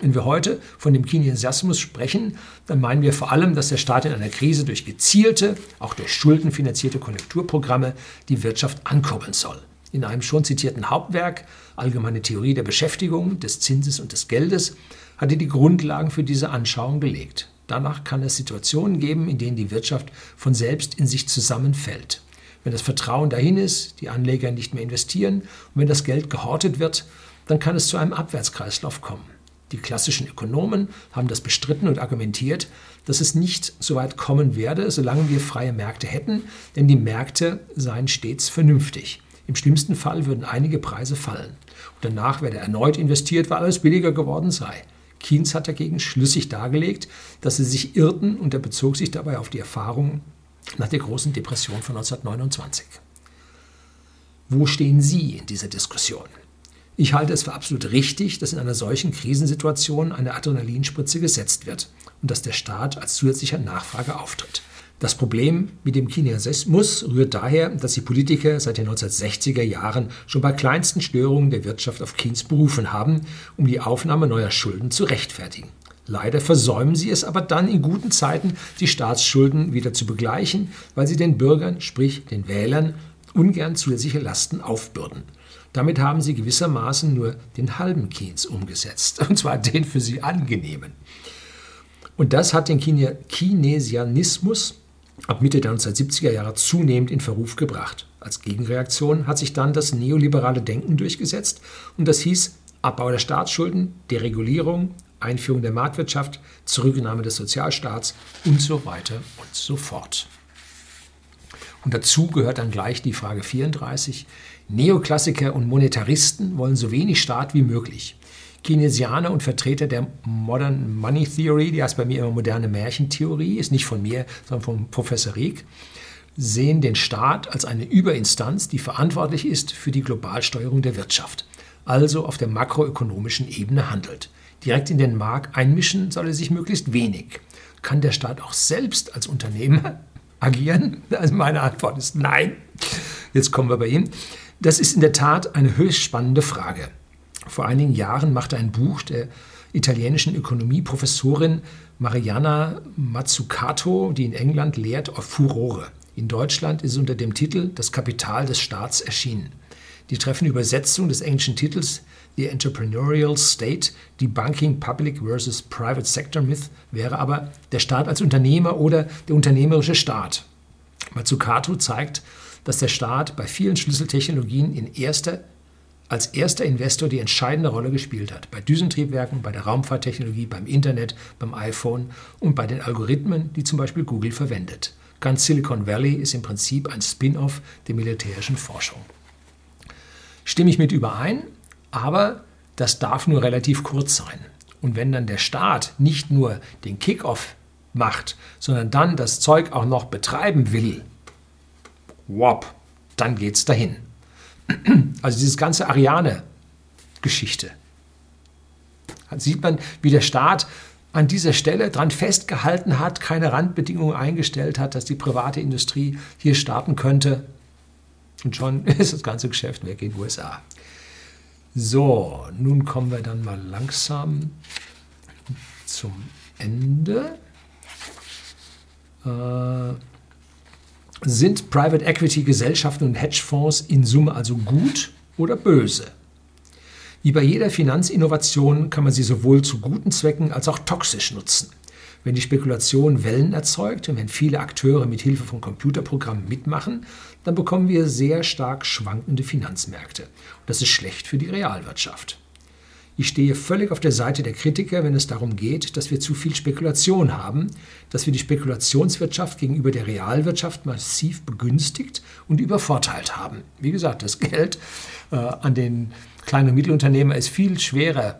Wenn 0.01 0.15
wir 0.15 0.25
heute 0.25 0.59
von 0.79 0.93
dem 0.93 1.05
Keynesianismus 1.05 1.79
sprechen, 1.79 2.37
dann 2.65 2.81
meinen 2.81 3.03
wir 3.03 3.13
vor 3.13 3.31
allem, 3.31 3.53
dass 3.53 3.69
der 3.69 3.77
Staat 3.77 4.05
in 4.05 4.13
einer 4.13 4.29
Krise 4.29 4.65
durch 4.65 4.83
gezielte, 4.83 5.55
auch 5.77 5.93
durch 5.93 6.11
Schulden 6.11 6.51
finanzierte 6.51 6.97
Konjunkturprogramme 6.97 7.93
die 8.27 8.41
Wirtschaft 8.41 8.79
ankurbeln 8.83 9.33
soll. 9.33 9.61
In 9.91 10.03
einem 10.03 10.23
schon 10.23 10.43
zitierten 10.43 10.89
Hauptwerk 10.89 11.45
Allgemeine 11.75 12.21
Theorie 12.21 12.55
der 12.55 12.63
Beschäftigung, 12.63 13.39
des 13.39 13.59
Zinses 13.59 13.99
und 13.99 14.11
des 14.11 14.27
Geldes 14.27 14.75
hat 15.17 15.31
er 15.31 15.37
die 15.37 15.47
Grundlagen 15.47 16.09
für 16.09 16.23
diese 16.23 16.49
Anschauung 16.49 16.99
gelegt. 16.99 17.49
Danach 17.67 18.03
kann 18.03 18.23
es 18.23 18.35
Situationen 18.35 18.99
geben, 18.99 19.29
in 19.29 19.37
denen 19.37 19.55
die 19.55 19.69
Wirtschaft 19.69 20.11
von 20.35 20.55
selbst 20.55 20.95
in 20.95 21.05
sich 21.05 21.29
zusammenfällt. 21.29 22.21
Wenn 22.63 22.73
das 22.73 22.81
Vertrauen 22.81 23.29
dahin 23.29 23.57
ist, 23.57 24.01
die 24.01 24.09
Anleger 24.09 24.51
nicht 24.51 24.73
mehr 24.73 24.83
investieren 24.83 25.41
und 25.41 25.81
wenn 25.81 25.87
das 25.87 26.03
Geld 26.03 26.31
gehortet 26.31 26.79
wird, 26.79 27.05
dann 27.45 27.59
kann 27.59 27.75
es 27.75 27.87
zu 27.87 27.97
einem 27.97 28.13
Abwärtskreislauf 28.13 29.01
kommen. 29.01 29.23
Die 29.71 29.77
klassischen 29.77 30.27
Ökonomen 30.27 30.89
haben 31.11 31.27
das 31.27 31.41
bestritten 31.41 31.87
und 31.87 31.99
argumentiert, 31.99 32.67
dass 33.05 33.21
es 33.21 33.35
nicht 33.35 33.73
so 33.79 33.95
weit 33.95 34.17
kommen 34.17 34.55
werde, 34.55 34.91
solange 34.91 35.29
wir 35.29 35.39
freie 35.39 35.73
Märkte 35.73 36.07
hätten, 36.07 36.43
denn 36.75 36.87
die 36.87 36.95
Märkte 36.95 37.59
seien 37.75 38.07
stets 38.07 38.49
vernünftig. 38.49 39.21
Im 39.47 39.55
schlimmsten 39.55 39.95
Fall 39.95 40.25
würden 40.25 40.43
einige 40.43 40.79
Preise 40.79 41.15
fallen. 41.15 41.51
Und 41.95 42.03
danach 42.03 42.41
werde 42.41 42.57
erneut 42.57 42.97
investiert, 42.97 43.49
weil 43.49 43.59
alles 43.59 43.79
billiger 43.79 44.11
geworden 44.11 44.51
sei. 44.51 44.83
Keynes 45.19 45.55
hat 45.55 45.67
dagegen 45.67 45.99
schlüssig 45.99 46.49
dargelegt, 46.49 47.07
dass 47.41 47.57
sie 47.57 47.63
sich 47.65 47.95
irrten 47.95 48.35
und 48.37 48.53
er 48.53 48.59
bezog 48.59 48.97
sich 48.97 49.11
dabei 49.11 49.37
auf 49.37 49.49
die 49.49 49.59
Erfahrungen 49.59 50.21
nach 50.77 50.87
der 50.87 50.99
großen 50.99 51.33
Depression 51.33 51.81
von 51.81 51.97
1929. 51.97 52.85
Wo 54.49 54.65
stehen 54.65 55.01
Sie 55.01 55.37
in 55.37 55.45
dieser 55.45 55.67
Diskussion? 55.67 56.25
Ich 57.01 57.15
halte 57.15 57.33
es 57.33 57.41
für 57.41 57.53
absolut 57.53 57.91
richtig, 57.91 58.37
dass 58.37 58.53
in 58.53 58.59
einer 58.59 58.75
solchen 58.75 59.09
Krisensituation 59.09 60.11
eine 60.11 60.35
Adrenalinspritze 60.35 61.19
gesetzt 61.19 61.65
wird 61.65 61.89
und 62.21 62.29
dass 62.29 62.43
der 62.43 62.51
Staat 62.51 63.01
als 63.01 63.15
zusätzlicher 63.15 63.57
Nachfrage 63.57 64.19
auftritt. 64.19 64.61
Das 64.99 65.15
Problem 65.15 65.69
mit 65.83 65.95
dem 65.95 66.07
Kinesianismus 66.07 67.03
rührt 67.09 67.33
daher, 67.33 67.69
dass 67.69 67.95
die 67.95 68.01
Politiker 68.01 68.59
seit 68.59 68.77
den 68.77 68.87
1960er 68.87 69.63
Jahren 69.63 70.09
schon 70.27 70.43
bei 70.43 70.51
kleinsten 70.51 71.01
Störungen 71.01 71.49
der 71.49 71.63
Wirtschaft 71.63 72.03
auf 72.03 72.17
Keynes 72.17 72.43
berufen 72.43 72.93
haben, 72.93 73.21
um 73.57 73.65
die 73.65 73.79
Aufnahme 73.79 74.27
neuer 74.27 74.51
Schulden 74.51 74.91
zu 74.91 75.05
rechtfertigen. 75.05 75.69
Leider 76.05 76.39
versäumen 76.39 76.93
sie 76.93 77.09
es 77.09 77.23
aber 77.23 77.41
dann 77.41 77.67
in 77.67 77.81
guten 77.81 78.11
Zeiten, 78.11 78.53
die 78.79 78.85
Staatsschulden 78.85 79.73
wieder 79.73 79.91
zu 79.91 80.05
begleichen, 80.05 80.71
weil 80.93 81.07
sie 81.07 81.15
den 81.15 81.39
Bürgern, 81.39 81.81
sprich 81.81 82.25
den 82.25 82.47
Wählern, 82.47 82.93
ungern 83.33 83.75
zusätzliche 83.75 84.19
Lasten 84.19 84.61
aufbürden. 84.61 85.23
Damit 85.73 85.99
haben 85.99 86.21
sie 86.21 86.33
gewissermaßen 86.33 87.13
nur 87.13 87.35
den 87.57 87.79
halben 87.79 88.09
Keynes 88.09 88.45
umgesetzt, 88.45 89.19
und 89.29 89.37
zwar 89.37 89.57
den 89.57 89.85
für 89.85 90.01
sie 90.01 90.21
angenehmen. 90.21 90.93
Und 92.17 92.33
das 92.33 92.53
hat 92.53 92.69
den 92.69 92.79
Keynesianismus 92.79 94.81
ab 95.27 95.41
Mitte 95.41 95.61
der 95.61 95.73
1970er 95.73 96.31
Jahre 96.31 96.53
zunehmend 96.55 97.11
in 97.11 97.19
Verruf 97.19 97.55
gebracht. 97.55 98.07
Als 98.19 98.41
Gegenreaktion 98.41 99.27
hat 99.27 99.37
sich 99.37 99.53
dann 99.53 99.73
das 99.73 99.93
neoliberale 99.93 100.61
Denken 100.61 100.97
durchgesetzt 100.97 101.61
und 101.97 102.07
das 102.07 102.19
hieß 102.19 102.55
Abbau 102.81 103.11
der 103.11 103.19
Staatsschulden, 103.19 103.93
Deregulierung, 104.09 104.95
Einführung 105.19 105.61
der 105.61 105.71
Marktwirtschaft, 105.71 106.39
Zurücknahme 106.65 107.21
des 107.21 107.35
Sozialstaats 107.35 108.15
und 108.45 108.61
so 108.61 108.85
weiter 108.85 109.15
und 109.37 109.53
so 109.53 109.75
fort. 109.75 110.27
Und 111.83 111.93
dazu 111.93 112.27
gehört 112.27 112.57
dann 112.57 112.71
gleich 112.71 113.01
die 113.01 113.13
Frage 113.13 113.43
34. 113.43 114.25
Neoklassiker 114.71 115.53
und 115.55 115.67
Monetaristen 115.67 116.57
wollen 116.57 116.75
so 116.75 116.91
wenig 116.91 117.21
Staat 117.21 117.53
wie 117.53 117.61
möglich. 117.61 118.15
Keynesianer 118.63 119.31
und 119.31 119.43
Vertreter 119.43 119.87
der 119.87 120.07
Modern 120.23 120.95
Money 120.95 121.25
Theory, 121.25 121.71
die 121.71 121.81
heißt 121.81 121.97
bei 121.97 122.05
mir 122.05 122.19
immer 122.19 122.31
moderne 122.31 122.67
Märchentheorie, 122.67 123.57
ist 123.57 123.71
nicht 123.71 123.85
von 123.85 124.01
mir, 124.01 124.25
sondern 124.47 124.63
von 124.63 124.87
Professor 124.89 125.35
Rieck, 125.35 125.65
sehen 126.37 126.79
den 126.79 126.95
Staat 126.95 127.51
als 127.51 127.65
eine 127.65 127.85
Überinstanz, 127.85 128.67
die 128.67 128.79
verantwortlich 128.79 129.45
ist 129.45 129.73
für 129.73 129.91
die 129.91 130.03
Globalsteuerung 130.03 130.81
der 130.81 130.95
Wirtschaft, 130.95 131.45
also 131.85 132.25
auf 132.25 132.37
der 132.37 132.47
makroökonomischen 132.47 133.49
Ebene 133.49 133.89
handelt. 133.91 134.29
Direkt 134.63 134.91
in 134.91 134.99
den 134.99 135.17
Markt 135.17 135.57
einmischen 135.57 136.11
soll 136.11 136.27
er 136.27 136.33
sich 136.33 136.51
möglichst 136.51 136.93
wenig. 136.93 137.41
Kann 137.81 137.99
der 137.99 138.11
Staat 138.11 138.41
auch 138.41 138.53
selbst 138.53 139.15
als 139.15 139.25
Unternehmer 139.25 139.99
agieren? 140.39 141.01
Also 141.09 141.33
meine 141.33 141.61
Antwort 141.61 141.97
ist 141.97 142.15
nein. 142.15 142.57
Jetzt 143.33 143.51
kommen 143.51 143.69
wir 143.69 143.77
bei 143.77 143.87
Ihnen. 143.87 144.11
Das 144.61 144.79
ist 144.79 144.93
in 144.93 145.01
der 145.01 145.11
Tat 145.11 145.55
eine 145.55 145.75
höchst 145.75 146.01
spannende 146.01 146.43
Frage. 146.43 146.89
Vor 147.47 147.65
einigen 147.65 147.93
Jahren 147.93 148.31
machte 148.31 148.57
ein 148.57 148.71
Buch 148.71 149.01
der 149.01 149.27
italienischen 149.73 150.35
Ökonomieprofessorin 150.35 151.63
Mariana 151.97 152.81
Mazzucato, 152.95 154.11
die 154.11 154.25
in 154.25 154.33
England 154.33 154.77
lehrt, 154.77 155.09
auf 155.09 155.25
Furore. 155.25 155.87
In 156.15 156.27
Deutschland 156.27 156.83
ist 156.83 156.97
unter 156.97 157.15
dem 157.15 157.33
Titel 157.33 157.71
Das 157.73 157.91
Kapital 157.91 158.45
des 158.45 158.59
Staats 158.59 159.01
erschienen. 159.01 159.51
Die 160.11 160.19
treffende 160.19 160.51
Übersetzung 160.51 161.09
des 161.09 161.21
englischen 161.21 161.55
Titels 161.55 162.03
The 162.37 162.47
Entrepreneurial 162.47 163.37
State, 163.37 163.93
die 164.19 164.27
Banking 164.27 164.79
Public 164.79 165.23
versus 165.23 165.63
Private 165.63 166.05
Sector 166.05 166.43
Myth 166.43 166.69
wäre 166.91 167.17
aber 167.17 167.51
der 167.71 167.79
Staat 167.79 168.07
als 168.07 168.21
Unternehmer 168.21 168.77
oder 168.77 169.07
der 169.27 169.35
unternehmerische 169.35 169.95
Staat. 169.95 170.45
Mazzucato 171.15 171.75
zeigt, 171.77 172.21
dass 172.63 172.79
der 172.79 172.87
Staat 172.87 173.35
bei 173.35 173.47
vielen 173.47 173.75
Schlüsseltechnologien 173.75 174.73
in 174.73 174.93
erster 174.93 175.43
als 176.11 176.27
erster 176.27 176.65
Investor 176.65 177.07
die 177.07 177.19
entscheidende 177.19 177.69
Rolle 177.69 177.89
gespielt 177.89 178.33
hat. 178.33 178.51
Bei 178.51 178.59
Düsentriebwerken, 178.59 179.41
bei 179.41 179.53
der 179.53 179.61
Raumfahrttechnologie, 179.61 180.45
beim 180.45 180.65
Internet, 180.65 181.15
beim 181.39 181.53
iPhone 181.53 182.09
und 182.41 182.53
bei 182.53 182.67
den 182.67 182.81
Algorithmen, 182.81 183.53
die 183.53 183.63
zum 183.63 183.77
Beispiel 183.77 184.03
Google 184.03 184.33
verwendet. 184.33 184.93
Ganz 185.21 185.45
Silicon 185.45 185.87
Valley 185.87 186.15
ist 186.15 186.33
im 186.33 186.41
Prinzip 186.41 186.93
ein 186.93 187.01
Spin-off 187.01 187.61
der 187.87 187.95
militärischen 187.95 188.57
Forschung. 188.57 188.99
Stimme 190.43 190.69
ich 190.69 190.79
mit 190.79 190.91
überein, 190.91 191.43
aber 191.91 192.43
das 192.75 192.99
darf 192.99 193.27
nur 193.27 193.41
relativ 193.41 193.83
kurz 193.83 194.17
sein. 194.17 194.39
Und 194.81 194.97
wenn 194.97 195.13
dann 195.13 195.27
der 195.27 195.37
Staat 195.37 195.93
nicht 195.97 196.29
nur 196.29 196.59
den 196.83 196.99
Kickoff 196.99 197.55
macht, 197.93 198.35
sondern 198.59 198.91
dann 198.91 199.15
das 199.15 199.39
Zeug 199.39 199.71
auch 199.71 199.85
noch 199.85 200.05
betreiben 200.05 200.73
will, 200.73 201.05
wop, 202.37 202.73
dann 203.15 203.35
geht's 203.35 203.65
dahin. 203.65 203.97
Also 205.21 205.37
dieses 205.37 205.57
ganze 205.57 205.87
Ariane-Geschichte. 205.87 207.69
Sieht 209.37 209.61
man, 209.61 209.77
wie 210.01 210.09
der 210.09 210.21
Staat 210.21 210.65
an 211.13 211.27
dieser 211.27 211.53
Stelle 211.53 211.91
dran 211.91 212.09
festgehalten 212.09 212.99
hat, 212.99 213.19
keine 213.19 213.51
Randbedingungen 213.51 214.15
eingestellt 214.15 214.79
hat, 214.79 214.95
dass 214.95 215.05
die 215.05 215.15
private 215.15 215.59
Industrie 215.59 216.17
hier 216.37 216.55
starten 216.55 216.95
könnte. 216.95 217.45
Und 218.43 218.55
schon 218.55 218.85
ist 218.85 219.13
das 219.13 219.23
ganze 219.23 219.49
Geschäft 219.49 219.85
weg 219.85 220.01
in 220.01 220.11
den 220.11 220.19
USA. 220.19 220.61
So, 221.75 222.47
nun 222.57 222.85
kommen 222.85 223.11
wir 223.11 223.21
dann 223.21 223.43
mal 223.43 223.59
langsam 223.61 224.51
zum 225.85 226.13
Ende. 226.57 227.37
Äh, 229.25 229.93
sind 231.23 231.69
Private 231.69 232.03
Equity 232.03 232.43
Gesellschaften 232.43 233.05
und 233.05 233.15
Hedgefonds 233.15 233.81
in 233.81 234.03
Summe 234.03 234.33
also 234.33 234.55
gut 234.57 235.11
oder 235.37 235.55
böse? 235.55 236.05
Wie 237.23 237.31
bei 237.31 237.43
jeder 237.43 237.69
Finanzinnovation 237.69 238.89
kann 238.89 239.03
man 239.03 239.13
sie 239.13 239.21
sowohl 239.21 239.61
zu 239.61 239.79
guten 239.79 240.11
Zwecken 240.11 240.51
als 240.51 240.67
auch 240.67 240.79
toxisch 240.79 241.31
nutzen. 241.31 241.69
Wenn 242.23 242.35
die 242.35 242.41
Spekulation 242.41 243.23
Wellen 243.23 243.53
erzeugt 243.53 244.09
und 244.09 244.17
wenn 244.17 244.27
viele 244.27 244.59
Akteure 244.59 245.05
mit 245.05 245.21
Hilfe 245.21 245.43
von 245.43 245.61
Computerprogrammen 245.61 246.47
mitmachen, 246.47 247.05
dann 247.43 247.55
bekommen 247.55 247.87
wir 247.87 248.07
sehr 248.07 248.43
stark 248.43 248.85
schwankende 248.85 249.43
Finanzmärkte. 249.43 250.23
Und 250.23 250.29
das 250.67 250.81
ist 250.81 250.89
schlecht 250.89 251.27
für 251.27 251.37
die 251.37 251.49
Realwirtschaft. 251.49 252.40
Ich 253.17 253.27
stehe 253.27 253.55
völlig 253.55 253.91
auf 253.91 253.99
der 253.99 254.11
Seite 254.11 254.41
der 254.41 254.53
Kritiker, 254.53 255.03
wenn 255.03 255.13
es 255.13 255.27
darum 255.27 255.55
geht, 255.55 255.97
dass 255.97 256.11
wir 256.11 256.19
zu 256.19 256.33
viel 256.33 256.55
Spekulation 256.55 257.37
haben, 257.37 257.67
dass 258.09 258.25
wir 258.25 258.33
die 258.33 258.39
Spekulationswirtschaft 258.39 259.59
gegenüber 259.59 259.91
der 259.91 260.07
Realwirtschaft 260.07 260.85
massiv 260.85 261.41
begünstigt 261.43 262.23
und 262.47 262.61
übervorteilt 262.61 263.37
haben. 263.37 263.63
Wie 263.79 263.91
gesagt, 263.91 264.23
das 264.23 264.39
Geld 264.39 264.79
äh, 265.31 265.35
an 265.35 265.75
den 265.75 266.13
kleinen 266.45 266.69
und 266.69 266.75
Mittelunternehmen 266.75 267.37
ist 267.37 267.49
viel 267.49 267.79
schwerer 267.79 268.39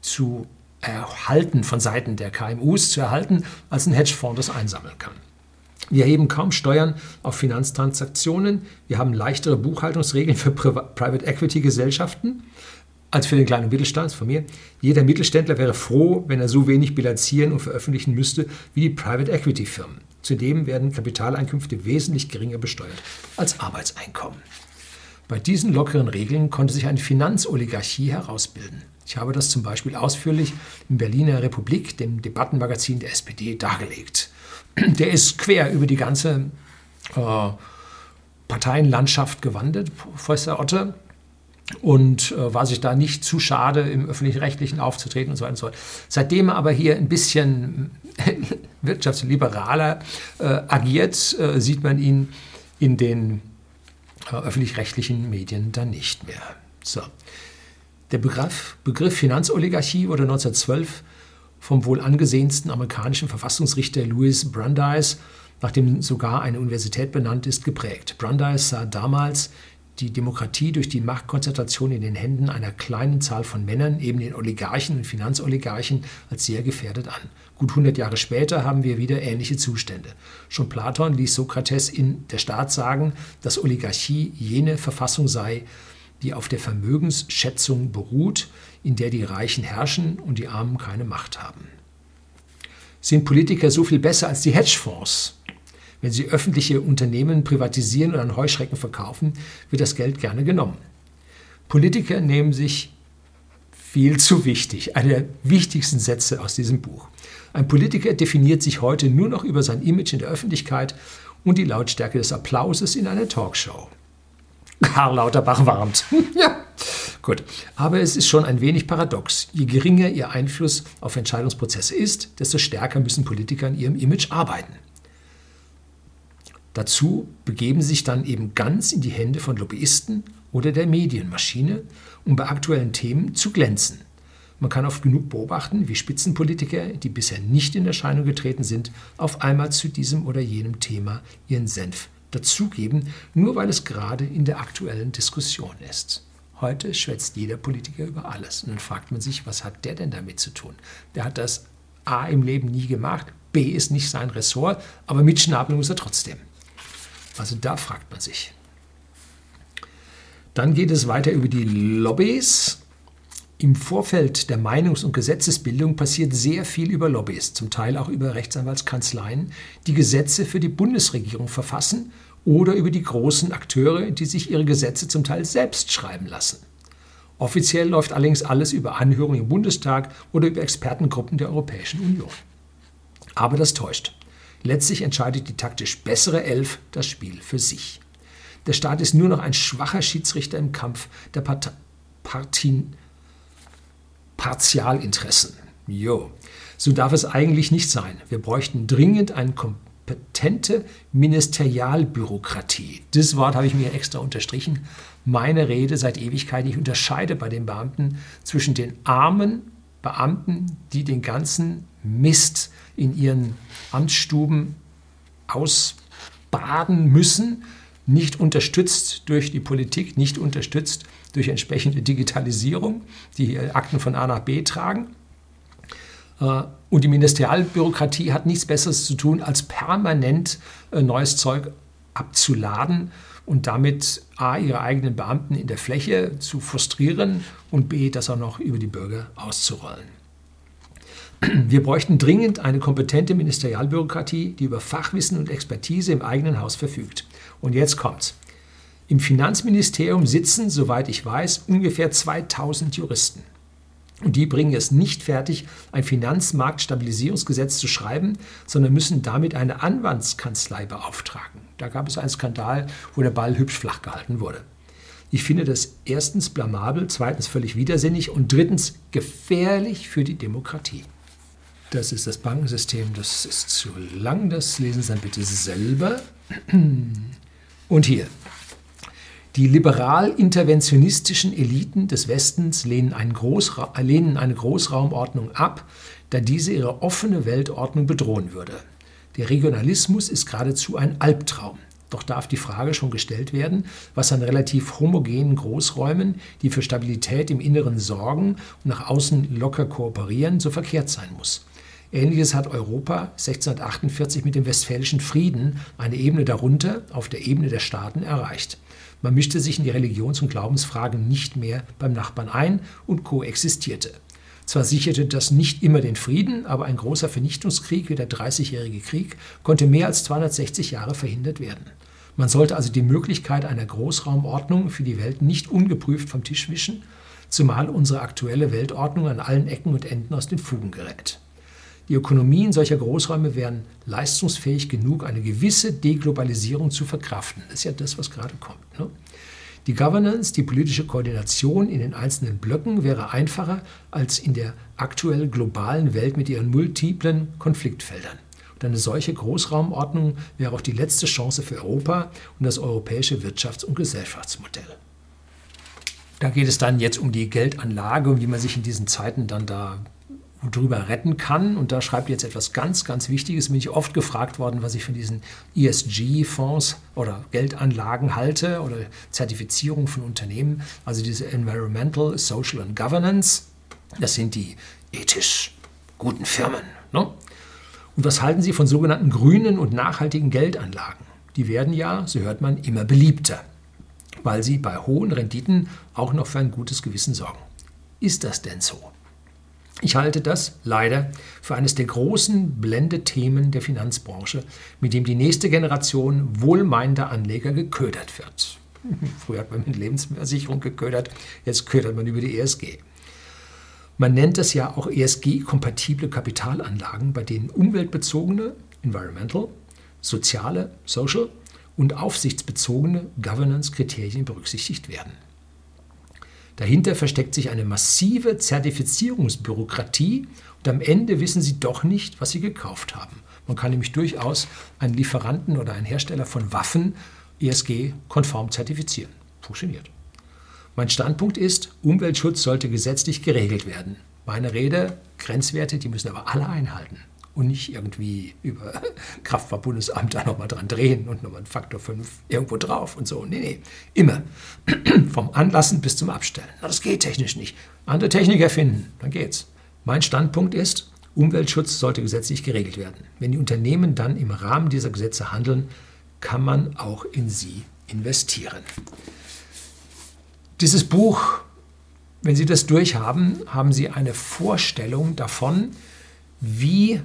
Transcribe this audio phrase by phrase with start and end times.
[0.00, 0.46] zu
[0.80, 5.14] erhalten von Seiten der KMUs zu erhalten, als ein Hedgefonds das einsammeln kann.
[5.90, 8.62] Wir erheben kaum Steuern auf Finanztransaktionen.
[8.88, 12.44] Wir haben leichtere Buchhaltungsregeln für Private Equity Gesellschaften.
[13.14, 14.44] Als für den kleinen Mittelstand von mir.
[14.80, 19.30] Jeder Mittelständler wäre froh, wenn er so wenig bilanzieren und veröffentlichen müsste wie die Private
[19.30, 19.98] Equity Firmen.
[20.22, 23.00] Zudem werden Kapitaleinkünfte wesentlich geringer besteuert
[23.36, 24.40] als Arbeitseinkommen.
[25.28, 28.82] Bei diesen lockeren Regeln konnte sich eine Finanzoligarchie herausbilden.
[29.06, 30.52] Ich habe das zum Beispiel ausführlich
[30.88, 34.30] im Berliner Republik, dem Debattenmagazin der SPD, dargelegt.
[34.76, 36.50] Der ist quer über die ganze
[37.14, 37.48] äh,
[38.48, 40.94] Parteienlandschaft gewandert, Professor Otte,
[41.80, 45.56] und äh, war sich da nicht zu schade, im öffentlich-rechtlichen aufzutreten und so weiter und
[45.56, 45.76] so fort.
[46.08, 47.90] Seitdem er aber hier ein bisschen
[48.82, 50.00] wirtschaftsliberaler
[50.38, 52.28] äh, agiert, äh, sieht man ihn
[52.78, 53.40] in den
[54.30, 56.42] äh, öffentlich-rechtlichen Medien dann nicht mehr.
[56.82, 57.02] So.
[58.10, 61.02] Der Begriff, Begriff Finanzoligarchie wurde 1912
[61.58, 65.18] vom wohl angesehensten amerikanischen Verfassungsrichter Louis Brandeis,
[65.62, 68.16] nach dem sogar eine Universität benannt ist, geprägt.
[68.18, 69.50] Brandeis sah damals
[70.00, 74.34] die Demokratie durch die Machtkonzentration in den Händen einer kleinen Zahl von Männern, eben den
[74.34, 77.30] Oligarchen und Finanzoligarchen, als sehr gefährdet an.
[77.56, 80.10] Gut 100 Jahre später haben wir wieder ähnliche Zustände.
[80.48, 85.62] Schon Platon ließ Sokrates in Der Staat sagen, dass Oligarchie jene Verfassung sei,
[86.22, 88.48] die auf der Vermögensschätzung beruht,
[88.82, 91.68] in der die Reichen herrschen und die Armen keine Macht haben.
[93.00, 95.38] Sind Politiker so viel besser als die Hedgefonds?
[96.04, 99.32] Wenn sie öffentliche Unternehmen privatisieren oder an Heuschrecken verkaufen,
[99.70, 100.76] wird das Geld gerne genommen.
[101.66, 102.92] Politiker nehmen sich
[103.72, 104.96] viel zu wichtig.
[104.96, 107.08] Einer der wichtigsten Sätze aus diesem Buch.
[107.54, 110.94] Ein Politiker definiert sich heute nur noch über sein Image in der Öffentlichkeit
[111.42, 113.88] und die Lautstärke des Applauses in einer Talkshow.
[114.82, 116.04] Karl Lauterbach warnt.
[116.36, 116.66] ja,
[117.22, 117.42] gut.
[117.76, 119.48] Aber es ist schon ein wenig paradox.
[119.54, 124.74] Je geringer ihr Einfluss auf Entscheidungsprozesse ist, desto stärker müssen Politiker an ihrem Image arbeiten.
[126.74, 131.82] Dazu begeben sich dann eben ganz in die Hände von Lobbyisten oder der Medienmaschine,
[132.24, 134.00] um bei aktuellen Themen zu glänzen.
[134.60, 139.42] Man kann oft genug beobachten, wie Spitzenpolitiker, die bisher nicht in Erscheinung getreten sind, auf
[139.42, 144.60] einmal zu diesem oder jenem Thema ihren Senf dazugeben, nur weil es gerade in der
[144.60, 146.24] aktuellen Diskussion ist.
[146.60, 148.62] Heute schwätzt jeder Politiker über alles.
[148.62, 150.74] Und dann fragt man sich, was hat der denn damit zu tun?
[151.14, 151.66] Der hat das
[152.04, 156.38] A im Leben nie gemacht, B ist nicht sein Ressort, aber mitschnabeln muss er trotzdem.
[157.36, 158.52] Also da fragt man sich.
[160.54, 162.78] Dann geht es weiter über die Lobbys.
[163.58, 168.34] Im Vorfeld der Meinungs- und Gesetzesbildung passiert sehr viel über Lobbys, zum Teil auch über
[168.34, 169.52] Rechtsanwaltskanzleien,
[169.86, 172.12] die Gesetze für die Bundesregierung verfassen
[172.44, 176.58] oder über die großen Akteure, die sich ihre Gesetze zum Teil selbst schreiben lassen.
[177.38, 182.30] Offiziell läuft allerdings alles über Anhörungen im Bundestag oder über Expertengruppen der Europäischen Union.
[183.34, 184.14] Aber das täuscht.
[184.64, 188.00] Letztlich entscheidet die taktisch bessere Elf das Spiel für sich.
[188.66, 191.72] Der Staat ist nur noch ein schwacher Schiedsrichter im Kampf der Part
[192.22, 192.94] Partien
[194.38, 195.54] Partialinteressen.
[195.86, 196.30] Jo.
[196.78, 198.20] So darf es eigentlich nicht sein.
[198.30, 203.02] Wir bräuchten dringend eine kompetente Ministerialbürokratie.
[203.12, 204.80] Das Wort habe ich mir extra unterstrichen.
[205.26, 206.66] Meine Rede seit Ewigkeit.
[206.66, 213.56] Ich unterscheide bei den Beamten zwischen den armen Beamten, die den ganzen Mist in ihren
[213.90, 214.76] Amtsstuben
[215.48, 217.64] ausbaden müssen,
[218.06, 223.02] nicht unterstützt durch die Politik, nicht unterstützt durch entsprechende Digitalisierung,
[223.38, 225.08] die Akten von A nach B tragen.
[226.40, 230.58] Äh, und die Ministerialbürokratie hat nichts Besseres zu tun, als permanent
[230.92, 231.72] äh, neues Zeug
[232.12, 233.10] abzuladen
[233.46, 238.38] und damit A, ihre eigenen Beamten in der Fläche zu frustrieren und B, das auch
[238.38, 240.23] noch über die Bürger auszurollen.
[241.40, 247.26] Wir bräuchten dringend eine kompetente Ministerialbürokratie, die über Fachwissen und Expertise im eigenen Haus verfügt.
[247.60, 248.34] Und jetzt kommt's.
[249.06, 253.42] Im Finanzministerium sitzen, soweit ich weiß, ungefähr 2000 Juristen.
[254.22, 260.86] Und die bringen es nicht fertig, ein Finanzmarktstabilisierungsgesetz zu schreiben, sondern müssen damit eine Anwaltskanzlei
[260.86, 261.60] beauftragen.
[261.76, 264.62] Da gab es einen Skandal, wo der Ball hübsch flach gehalten wurde.
[265.30, 271.02] Ich finde das erstens blamabel, zweitens völlig widersinnig und drittens gefährlich für die Demokratie.
[271.90, 276.20] Das ist das Bankensystem, das ist zu lang, das lesen Sie dann bitte selber.
[277.88, 278.26] Und hier.
[279.56, 283.14] Die liberal-interventionistischen Eliten des Westens lehnen,
[284.00, 285.88] lehnen eine Großraumordnung ab,
[286.30, 288.72] da diese ihre offene Weltordnung bedrohen würde.
[289.36, 291.78] Der Regionalismus ist geradezu ein Albtraum.
[292.10, 297.50] Doch darf die Frage schon gestellt werden, was an relativ homogenen Großräumen, die für Stabilität
[297.50, 301.64] im Inneren sorgen und nach außen locker kooperieren, so verkehrt sein muss.
[302.14, 307.80] Ähnliches hat Europa 1648 mit dem Westfälischen Frieden eine Ebene darunter auf der Ebene der
[307.80, 308.78] Staaten erreicht.
[309.20, 314.12] Man mischte sich in die Religions- und Glaubensfragen nicht mehr beim Nachbarn ein und koexistierte.
[314.64, 319.36] Zwar sicherte das nicht immer den Frieden, aber ein großer Vernichtungskrieg wie der Dreißigjährige Krieg
[319.64, 321.84] konnte mehr als 260 Jahre verhindert werden.
[322.36, 327.02] Man sollte also die Möglichkeit einer Großraumordnung für die Welt nicht ungeprüft vom Tisch wischen,
[327.48, 331.40] zumal unsere aktuelle Weltordnung an allen Ecken und Enden aus den Fugen gerät.
[332.08, 337.62] Die Ökonomien solcher Großräume wären leistungsfähig genug, eine gewisse Deglobalisierung zu verkraften.
[337.68, 338.98] Das ist ja das, was gerade kommt.
[338.98, 339.08] Ne?
[339.86, 345.48] Die Governance, die politische Koordination in den einzelnen Blöcken wäre einfacher als in der aktuell
[345.48, 348.38] globalen Welt mit ihren multiplen Konfliktfeldern.
[348.74, 353.84] Und eine solche Großraumordnung wäre auch die letzte Chance für Europa und das europäische Wirtschafts-
[353.84, 354.96] und Gesellschaftsmodell.
[356.38, 359.46] Da geht es dann jetzt um die Geldanlage und wie man sich in diesen Zeiten
[359.46, 360.04] dann da
[360.70, 361.76] drüber retten kann.
[361.76, 363.68] Und da schreibt jetzt etwas ganz, ganz Wichtiges.
[363.68, 365.42] Bin ich oft gefragt worden, was ich von diesen
[365.76, 368.96] ESG-Fonds oder Geldanlagen halte oder
[369.30, 370.82] Zertifizierung von Unternehmen.
[371.04, 373.64] Also diese Environmental, Social and Governance.
[374.20, 374.76] Das sind die
[375.12, 375.74] ethisch
[376.18, 376.82] guten Firmen.
[377.12, 377.28] Ne?
[378.16, 381.24] Und was halten Sie von sogenannten grünen und nachhaltigen Geldanlagen?
[381.56, 383.64] Die werden ja, so hört man, immer beliebter,
[384.42, 387.58] weil sie bei hohen Renditen auch noch für ein gutes Gewissen sorgen.
[388.20, 389.13] Ist das denn so?
[390.04, 391.30] Ich halte das leider
[391.62, 394.62] für eines der großen Blendethemen der Finanzbranche,
[395.00, 398.78] mit dem die nächste Generation wohlmeinender Anleger geködert wird.
[399.46, 401.30] Früher hat man mit Lebensversicherung geködert,
[401.64, 402.98] jetzt ködert man über die ESG.
[404.18, 409.68] Man nennt es ja auch ESG-kompatible Kapitalanlagen, bei denen umweltbezogene, environmental,
[410.20, 411.48] soziale, social
[411.96, 415.32] und aufsichtsbezogene Governance-Kriterien berücksichtigt werden.
[416.76, 420.48] Dahinter versteckt sich eine massive Zertifizierungsbürokratie
[420.78, 423.36] und am Ende wissen Sie doch nicht, was Sie gekauft haben.
[423.66, 424.66] Man kann nämlich durchaus
[424.98, 427.14] einen Lieferanten oder einen Hersteller von Waffen
[427.60, 429.32] ESG-konform zertifizieren.
[429.60, 430.10] Funktioniert.
[430.96, 434.16] Mein Standpunkt ist, Umweltschutz sollte gesetzlich geregelt werden.
[434.46, 437.18] Meine Rede, Grenzwerte, die müssen aber alle einhalten
[437.54, 439.02] und nicht irgendwie über
[439.44, 443.44] Kraftfahrtbundesamt da nochmal dran drehen und nochmal einen Faktor 5 irgendwo drauf und so.
[443.44, 443.80] Nee, nee,
[444.14, 444.42] immer.
[445.32, 446.68] Vom Anlassen bis zum Abstellen.
[446.80, 447.76] Na, das geht technisch nicht.
[448.06, 449.68] Andere Technik erfinden, dann geht's.
[450.04, 453.24] Mein Standpunkt ist, Umweltschutz sollte gesetzlich geregelt werden.
[453.38, 455.88] Wenn die Unternehmen dann im Rahmen dieser Gesetze handeln,
[456.40, 458.82] kann man auch in sie investieren.
[460.80, 461.60] Dieses Buch,
[462.42, 465.92] wenn Sie das durchhaben, haben Sie eine Vorstellung davon,
[466.60, 467.22] wie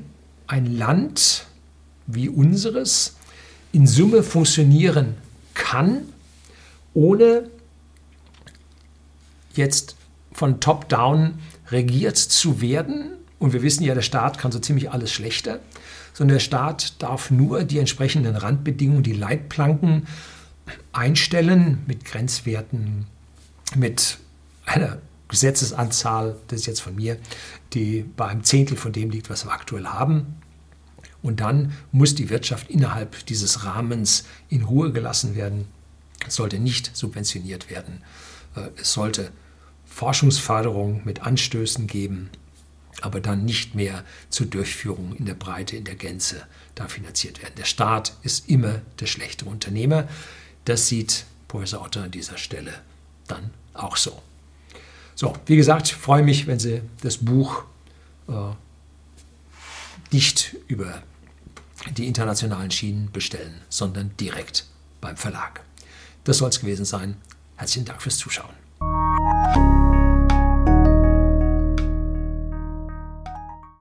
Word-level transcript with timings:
ein 0.49 0.65
Land 0.65 1.45
wie 2.07 2.27
unseres 2.27 3.15
in 3.71 3.85
Summe 3.85 4.23
funktionieren 4.23 5.15
kann, 5.53 6.01
ohne 6.93 7.49
jetzt 9.53 9.95
von 10.31 10.59
top-down 10.59 11.35
regiert 11.69 12.17
zu 12.17 12.61
werden. 12.61 13.11
Und 13.37 13.53
wir 13.53 13.61
wissen 13.61 13.83
ja, 13.83 13.93
der 13.93 14.01
Staat 14.01 14.39
kann 14.39 14.51
so 14.51 14.59
ziemlich 14.59 14.91
alles 14.91 15.13
schlechter, 15.13 15.59
sondern 16.13 16.35
der 16.35 16.43
Staat 16.43 17.01
darf 17.01 17.29
nur 17.29 17.63
die 17.63 17.77
entsprechenden 17.77 18.35
Randbedingungen, 18.35 19.03
die 19.03 19.13
Leitplanken 19.13 20.07
einstellen 20.91 21.83
mit 21.85 22.05
Grenzwerten, 22.05 23.05
mit 23.75 24.17
einer 24.65 24.97
Gesetzesanzahl, 25.29 26.35
das 26.47 26.61
ist 26.61 26.65
jetzt 26.65 26.81
von 26.81 26.95
mir, 26.95 27.17
die 27.73 28.03
bei 28.03 28.27
einem 28.27 28.43
Zehntel 28.43 28.75
von 28.75 28.91
dem 28.91 29.11
liegt, 29.11 29.29
was 29.29 29.45
wir 29.45 29.51
aktuell 29.51 29.85
haben. 29.85 30.35
Und 31.21 31.39
dann 31.39 31.73
muss 31.91 32.15
die 32.15 32.29
Wirtschaft 32.29 32.69
innerhalb 32.69 33.25
dieses 33.27 33.63
Rahmens 33.63 34.25
in 34.49 34.63
Ruhe 34.63 34.91
gelassen 34.91 35.35
werden. 35.35 35.67
Es 36.27 36.35
sollte 36.35 36.59
nicht 36.59 36.95
subventioniert 36.95 37.69
werden. 37.69 38.01
Äh, 38.55 38.69
es 38.81 38.93
sollte 38.93 39.31
Forschungsförderung 39.85 41.01
mit 41.05 41.21
Anstößen 41.21 41.87
geben, 41.87 42.29
aber 43.01 43.21
dann 43.21 43.45
nicht 43.45 43.75
mehr 43.75 44.03
zur 44.29 44.47
Durchführung 44.47 45.15
in 45.15 45.25
der 45.25 45.33
Breite, 45.33 45.75
in 45.75 45.83
der 45.83 45.95
Gänze 45.95 46.43
da 46.75 46.87
finanziert 46.87 47.41
werden. 47.41 47.55
Der 47.57 47.65
Staat 47.65 48.13
ist 48.23 48.49
immer 48.49 48.81
der 48.99 49.07
schlechtere 49.07 49.49
Unternehmer. 49.49 50.07
Das 50.65 50.87
sieht 50.87 51.25
Professor 51.47 51.81
Otter 51.81 52.03
an 52.03 52.11
dieser 52.11 52.37
Stelle 52.37 52.73
dann 53.27 53.51
auch 53.73 53.97
so. 53.97 54.21
So, 55.19 55.33
wie 55.47 55.57
gesagt, 55.57 55.87
ich 55.87 55.95
freue 55.95 56.23
mich, 56.23 56.47
wenn 56.47 56.59
Sie 56.59 56.81
das 57.01 57.17
Buch 57.17 57.65
äh, 58.29 58.53
nicht 60.13 60.55
über 60.69 61.03
die 61.97 62.07
internationalen 62.07 62.71
Schienen 62.71 63.11
bestellen, 63.11 63.59
sondern 63.67 64.15
direkt 64.17 64.65
beim 65.01 65.17
Verlag. 65.17 65.59
Das 66.23 66.37
soll 66.37 66.47
es 66.47 66.61
gewesen 66.61 66.85
sein. 66.85 67.17
Herzlichen 67.57 67.83
Dank 67.83 68.01
fürs 68.01 68.17
Zuschauen. 68.17 68.55